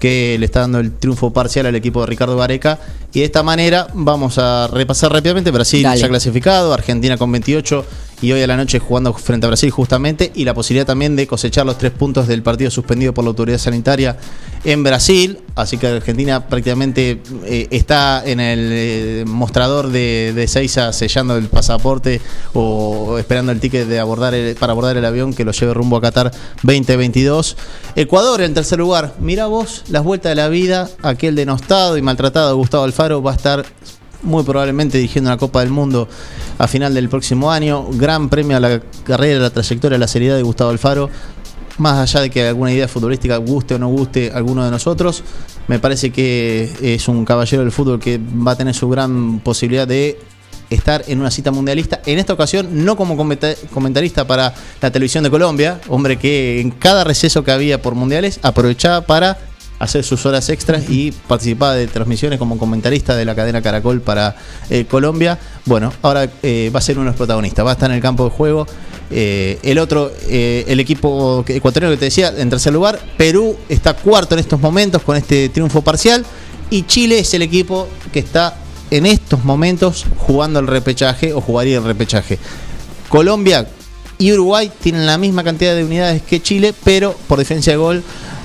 que 0.00 0.36
le 0.36 0.46
está 0.46 0.62
dando 0.62 0.80
el 0.80 0.90
triunfo 0.90 1.32
parcial 1.32 1.66
al 1.66 1.76
equipo 1.76 2.00
de 2.00 2.06
Ricardo 2.06 2.36
Gareca. 2.36 2.80
Y 3.12 3.20
de 3.20 3.26
esta 3.26 3.44
manera 3.44 3.86
vamos 3.94 4.38
a 4.38 4.66
repasar 4.66 5.12
rápidamente 5.12 5.52
Brasil 5.52 5.84
Dale. 5.84 6.00
ya 6.00 6.08
clasificado, 6.08 6.74
Argentina 6.74 7.16
con 7.16 7.30
28 7.30 7.84
y 8.20 8.32
hoy 8.32 8.42
a 8.42 8.46
la 8.46 8.56
noche 8.56 8.78
jugando 8.80 9.12
frente 9.14 9.46
a 9.46 9.48
Brasil 9.48 9.70
justamente 9.70 10.32
y 10.34 10.44
la 10.44 10.54
posibilidad 10.54 10.86
también 10.86 11.14
de 11.16 11.26
cosechar 11.26 11.64
los 11.66 11.78
tres 11.78 11.92
puntos 11.92 12.26
del 12.26 12.42
partido 12.42 12.70
suspendido 12.70 13.14
por 13.14 13.24
la 13.24 13.28
autoridad 13.30 13.58
sanitaria 13.58 14.16
en 14.64 14.82
Brasil. 14.82 15.38
Así 15.54 15.78
que 15.78 15.86
Argentina 15.86 16.46
prácticamente 16.48 17.20
eh, 17.44 17.68
está 17.70 18.22
en 18.26 18.40
el 18.40 18.70
eh, 18.72 19.24
mostrador 19.26 19.88
de, 19.90 20.32
de 20.34 20.48
Seiza 20.48 20.92
sellando 20.92 21.36
el 21.36 21.46
pasaporte 21.48 22.20
o 22.54 23.18
esperando 23.18 23.52
el 23.52 23.60
ticket 23.60 23.86
de 23.86 24.00
abordar 24.00 24.34
el- 24.34 24.56
para 24.56 24.72
abordar 24.72 24.96
el 24.96 25.04
avión 25.04 25.32
que 25.32 25.44
lo 25.44 25.52
lleve 25.52 25.74
rumbo 25.74 25.96
a 25.96 26.00
Qatar 26.00 26.32
2022. 26.62 27.56
Ecuador 27.96 28.40
en 28.42 28.54
tercer 28.54 28.78
lugar. 28.78 29.14
Mira 29.20 29.46
vos 29.46 29.84
las 29.88 30.02
vueltas 30.04 30.30
de 30.30 30.36
la 30.36 30.48
vida. 30.48 30.88
Aquel 31.02 31.34
denostado 31.36 31.96
y 31.96 32.02
maltratado 32.02 32.56
Gustavo 32.56 32.84
Alfaro 32.84 33.22
va 33.22 33.32
a 33.32 33.34
estar 33.36 33.64
muy 34.22 34.42
probablemente 34.42 34.98
dirigiendo 34.98 35.30
la 35.30 35.36
Copa 35.36 35.60
del 35.60 35.70
Mundo 35.70 36.08
a 36.58 36.66
final 36.68 36.94
del 36.94 37.08
próximo 37.08 37.50
año. 37.50 37.86
Gran 37.92 38.28
premio 38.28 38.56
a 38.56 38.60
la 38.60 38.80
carrera, 39.04 39.38
a 39.38 39.42
la 39.42 39.50
trayectoria, 39.50 39.96
a 39.96 39.98
la 39.98 40.08
seriedad 40.08 40.36
de 40.36 40.42
Gustavo 40.42 40.70
Alfaro. 40.70 41.10
Más 41.78 41.98
allá 41.98 42.22
de 42.22 42.30
que 42.30 42.48
alguna 42.48 42.72
idea 42.72 42.88
futbolística 42.88 43.36
guste 43.36 43.74
o 43.74 43.78
no 43.78 43.88
guste 43.88 44.32
a 44.32 44.36
alguno 44.38 44.64
de 44.64 44.70
nosotros, 44.70 45.22
me 45.68 45.78
parece 45.78 46.10
que 46.10 46.68
es 46.82 47.06
un 47.06 47.24
caballero 47.24 47.62
del 47.62 47.70
fútbol 47.70 48.00
que 48.00 48.18
va 48.18 48.52
a 48.52 48.56
tener 48.56 48.74
su 48.74 48.88
gran 48.88 49.38
posibilidad 49.38 49.86
de 49.86 50.18
estar 50.70 51.04
en 51.06 51.20
una 51.20 51.30
cita 51.30 51.52
mundialista. 51.52 52.02
En 52.04 52.18
esta 52.18 52.32
ocasión, 52.32 52.84
no 52.84 52.96
como 52.96 53.16
comenta- 53.16 53.54
comentarista 53.72 54.26
para 54.26 54.52
la 54.82 54.90
televisión 54.90 55.22
de 55.22 55.30
Colombia, 55.30 55.80
hombre 55.88 56.16
que 56.18 56.60
en 56.60 56.72
cada 56.72 57.04
receso 57.04 57.44
que 57.44 57.52
había 57.52 57.80
por 57.80 57.94
mundiales 57.94 58.40
aprovechaba 58.42 59.02
para 59.02 59.38
hacer 59.78 60.04
sus 60.04 60.26
horas 60.26 60.48
extras 60.48 60.88
y 60.88 61.12
participaba 61.12 61.74
de 61.74 61.86
transmisiones 61.86 62.38
como 62.38 62.58
comentarista 62.58 63.14
de 63.14 63.24
la 63.24 63.34
cadena 63.34 63.62
Caracol 63.62 64.00
para 64.00 64.36
eh, 64.70 64.84
Colombia. 64.86 65.38
Bueno, 65.64 65.92
ahora 66.02 66.28
eh, 66.42 66.70
va 66.74 66.78
a 66.78 66.82
ser 66.82 66.96
uno 66.96 67.04
de 67.04 67.10
los 67.10 67.16
protagonistas, 67.16 67.64
va 67.64 67.70
a 67.70 67.74
estar 67.74 67.90
en 67.90 67.96
el 67.96 68.02
campo 68.02 68.24
de 68.24 68.30
juego. 68.30 68.66
Eh, 69.10 69.58
el 69.62 69.78
otro, 69.78 70.12
el 70.28 70.80
equipo 70.80 71.44
ecuatoriano 71.46 71.94
que 71.94 71.98
te 71.98 72.04
decía, 72.06 72.32
en 72.36 72.50
tercer 72.50 72.72
lugar. 72.72 73.00
Perú 73.16 73.56
está 73.68 73.94
cuarto 73.94 74.34
en 74.34 74.40
estos 74.40 74.60
momentos 74.60 75.02
con 75.02 75.16
este 75.16 75.48
triunfo 75.48 75.82
parcial. 75.82 76.24
Y 76.70 76.82
Chile 76.82 77.20
es 77.20 77.32
el 77.32 77.42
equipo 77.42 77.88
que 78.12 78.18
está 78.18 78.58
en 78.90 79.06
estos 79.06 79.44
momentos 79.44 80.04
jugando 80.18 80.60
el 80.60 80.66
repechaje 80.66 81.32
o 81.32 81.40
jugaría 81.40 81.78
el 81.78 81.84
repechaje. 81.84 82.38
Colombia 83.08 83.66
y 84.18 84.32
Uruguay 84.32 84.70
tienen 84.82 85.06
la 85.06 85.16
misma 85.16 85.44
cantidad 85.44 85.74
de 85.74 85.84
unidades 85.84 86.22
que 86.22 86.42
Chile, 86.42 86.74
pero 86.84 87.14
por 87.26 87.38
diferencia 87.38 87.72
de 87.72 87.76
gol 87.78 88.02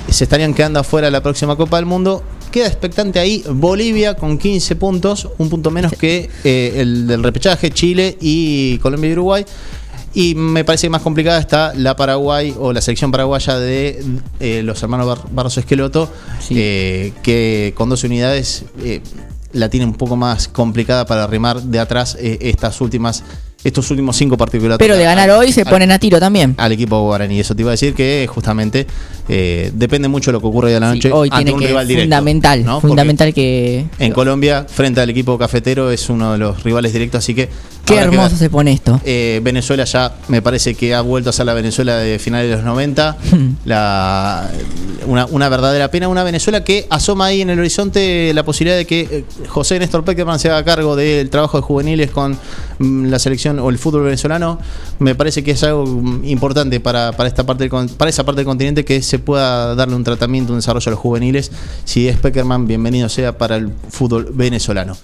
se 0.10 0.24
estarían 0.26 0.54
quedando 0.54 0.80
afuera 0.80 1.08
de 1.08 1.12
la 1.12 1.22
próxima 1.24 1.56
Copa 1.56 1.78
del 1.78 1.86
Mundo. 1.86 2.24
Queda 2.51 2.68
expectante 2.68 3.20
ahí 3.20 3.43
Bolivia 3.49 4.16
con 4.16 4.38
15 4.38 4.76
puntos, 4.76 5.28
un 5.38 5.49
punto 5.49 5.72
menos 5.72 5.93
que 5.93 6.30
eh, 6.43 6.74
el 6.78 7.08
del 7.08 7.24
repechaje, 7.24 7.72
Chile 7.72 8.18
y 8.22 8.78
Colombia 8.80 9.10
y 9.10 9.14
Uruguay. 9.14 9.45
Y 10.16 10.36
me 10.36 10.64
parece 10.64 10.86
que 10.86 10.91
más 10.91 11.01
complicada 11.01 11.39
está 11.39 11.74
la 11.76 11.95
Paraguay 11.95 12.54
o 12.60 12.72
la 12.72 12.82
selección 12.82 13.10
paraguaya 13.10 13.58
de 13.58 14.04
eh, 14.39 14.62
los 14.64 14.84
hermanos 14.84 15.08
Bar- 15.08 15.26
Barros 15.32 15.58
Esqueloto, 15.58 16.08
eh, 16.51 17.14
que 17.24 17.74
con 17.76 17.89
12 17.89 18.06
unidades 18.06 18.66
eh, 18.84 19.01
la 19.54 19.70
tiene 19.70 19.88
un 19.88 19.95
poco 19.95 20.16
más 20.16 20.47
complicada 20.47 21.08
para 21.08 21.24
arrimar 21.24 21.64
de 21.64 21.80
atrás 21.80 22.16
estas 22.20 22.80
últimas, 22.82 23.24
estos 23.64 23.89
últimos 23.91 24.16
cinco 24.16 24.38
partidos. 24.38 24.78
Pero 24.78 24.97
de 24.97 25.03
ganar 25.03 25.30
hoy 25.32 25.51
se 25.51 25.66
ponen 25.66 25.91
a 25.91 25.99
tiro 25.99 26.20
también. 26.20 26.55
Al 26.57 26.72
equipo 26.72 27.01
guaraní. 27.01 27.39
Eso 27.39 27.55
te 27.55 27.61
iba 27.61 27.72
a 27.72 27.74
decir 27.74 27.93
que 27.93 28.28
justamente 28.30 28.86
eh, 29.30 29.72
depende 29.74 30.07
mucho 30.07 30.32
de 30.32 30.34
lo 30.34 30.41
que 30.41 30.47
ocurre 30.47 30.70
hoy 30.70 30.76
a 30.76 30.80
la 30.80 30.93
noche. 30.93 31.11
Hoy 31.11 31.30
ante 31.32 31.45
tiene 31.45 31.53
un 31.53 31.59
que 31.59 31.68
rival 31.68 31.88
directo, 31.88 32.03
fundamental, 32.03 32.66
¿no? 32.66 32.74
Porque 32.76 32.88
fundamental 32.88 33.34
que 33.34 33.86
En 33.99 34.11
Colombia, 34.11 34.66
frente 34.68 35.01
al 35.01 35.09
equipo 35.09 35.38
cafetero, 35.38 35.91
es 35.91 36.09
uno 36.09 36.34
de 36.34 36.38
los 36.38 36.64
rivales 36.64 36.93
directos, 36.93 37.20
así 37.20 37.34
que. 37.34 37.49
Qué 37.86 37.95
hermoso 37.95 38.36
se 38.36 38.49
pone 38.49 38.71
esto. 38.71 38.99
Eh, 39.03 39.41
Venezuela 39.43 39.84
ya 39.84 40.15
me 40.27 40.41
parece 40.41 40.75
que 40.75 40.93
ha 40.93 41.01
vuelto 41.01 41.29
a 41.29 41.34
ser 41.34 41.45
la 41.45 41.53
Venezuela 41.53 41.97
de 41.97 42.19
finales 42.19 42.49
de 42.49 42.55
los 42.55 42.65
90. 42.65 43.17
la, 43.65 44.49
una, 45.07 45.25
una 45.27 45.49
verdadera 45.49 45.89
pena. 45.89 46.07
Una 46.07 46.23
Venezuela 46.23 46.63
que 46.63 46.88
asoma 46.89 47.25
ahí 47.25 47.41
en 47.41 47.49
el 47.49 47.59
horizonte 47.59 48.31
la 48.34 48.43
posibilidad 48.43 48.77
de 48.77 48.86
que 48.86 49.01
eh, 49.01 49.25
José 49.47 49.79
Néstor 49.79 50.03
Peckerman 50.03 50.39
se 50.39 50.49
haga 50.49 50.63
cargo 50.63 50.95
del 50.95 51.29
trabajo 51.29 51.57
de 51.57 51.63
juveniles 51.63 52.11
con 52.11 52.38
mm, 52.79 53.05
la 53.05 53.19
selección 53.19 53.59
o 53.59 53.69
el 53.69 53.77
fútbol 53.77 54.03
venezolano. 54.03 54.59
Me 54.99 55.15
parece 55.15 55.43
que 55.43 55.51
es 55.51 55.63
algo 55.63 55.86
mm, 55.86 56.25
importante 56.25 56.79
para, 56.79 57.11
para, 57.11 57.27
esta 57.27 57.45
parte 57.45 57.67
del 57.67 57.89
para 57.89 58.09
esa 58.09 58.23
parte 58.23 58.39
del 58.39 58.45
continente 58.45 58.86
que 58.86 59.01
se 59.01 59.19
pueda 59.19 59.75
darle 59.75 59.95
un 59.95 60.03
tratamiento, 60.03 60.53
un 60.53 60.59
desarrollo 60.59 60.89
a 60.89 60.91
los 60.91 60.99
juveniles. 60.99 61.51
Si 61.86 62.07
es 62.07 62.17
Peckerman, 62.17 62.67
bienvenido 62.67 63.09
sea 63.09 63.38
para 63.38 63.57
el 63.57 63.71
fútbol 63.89 64.29
venezolano. 64.34 64.97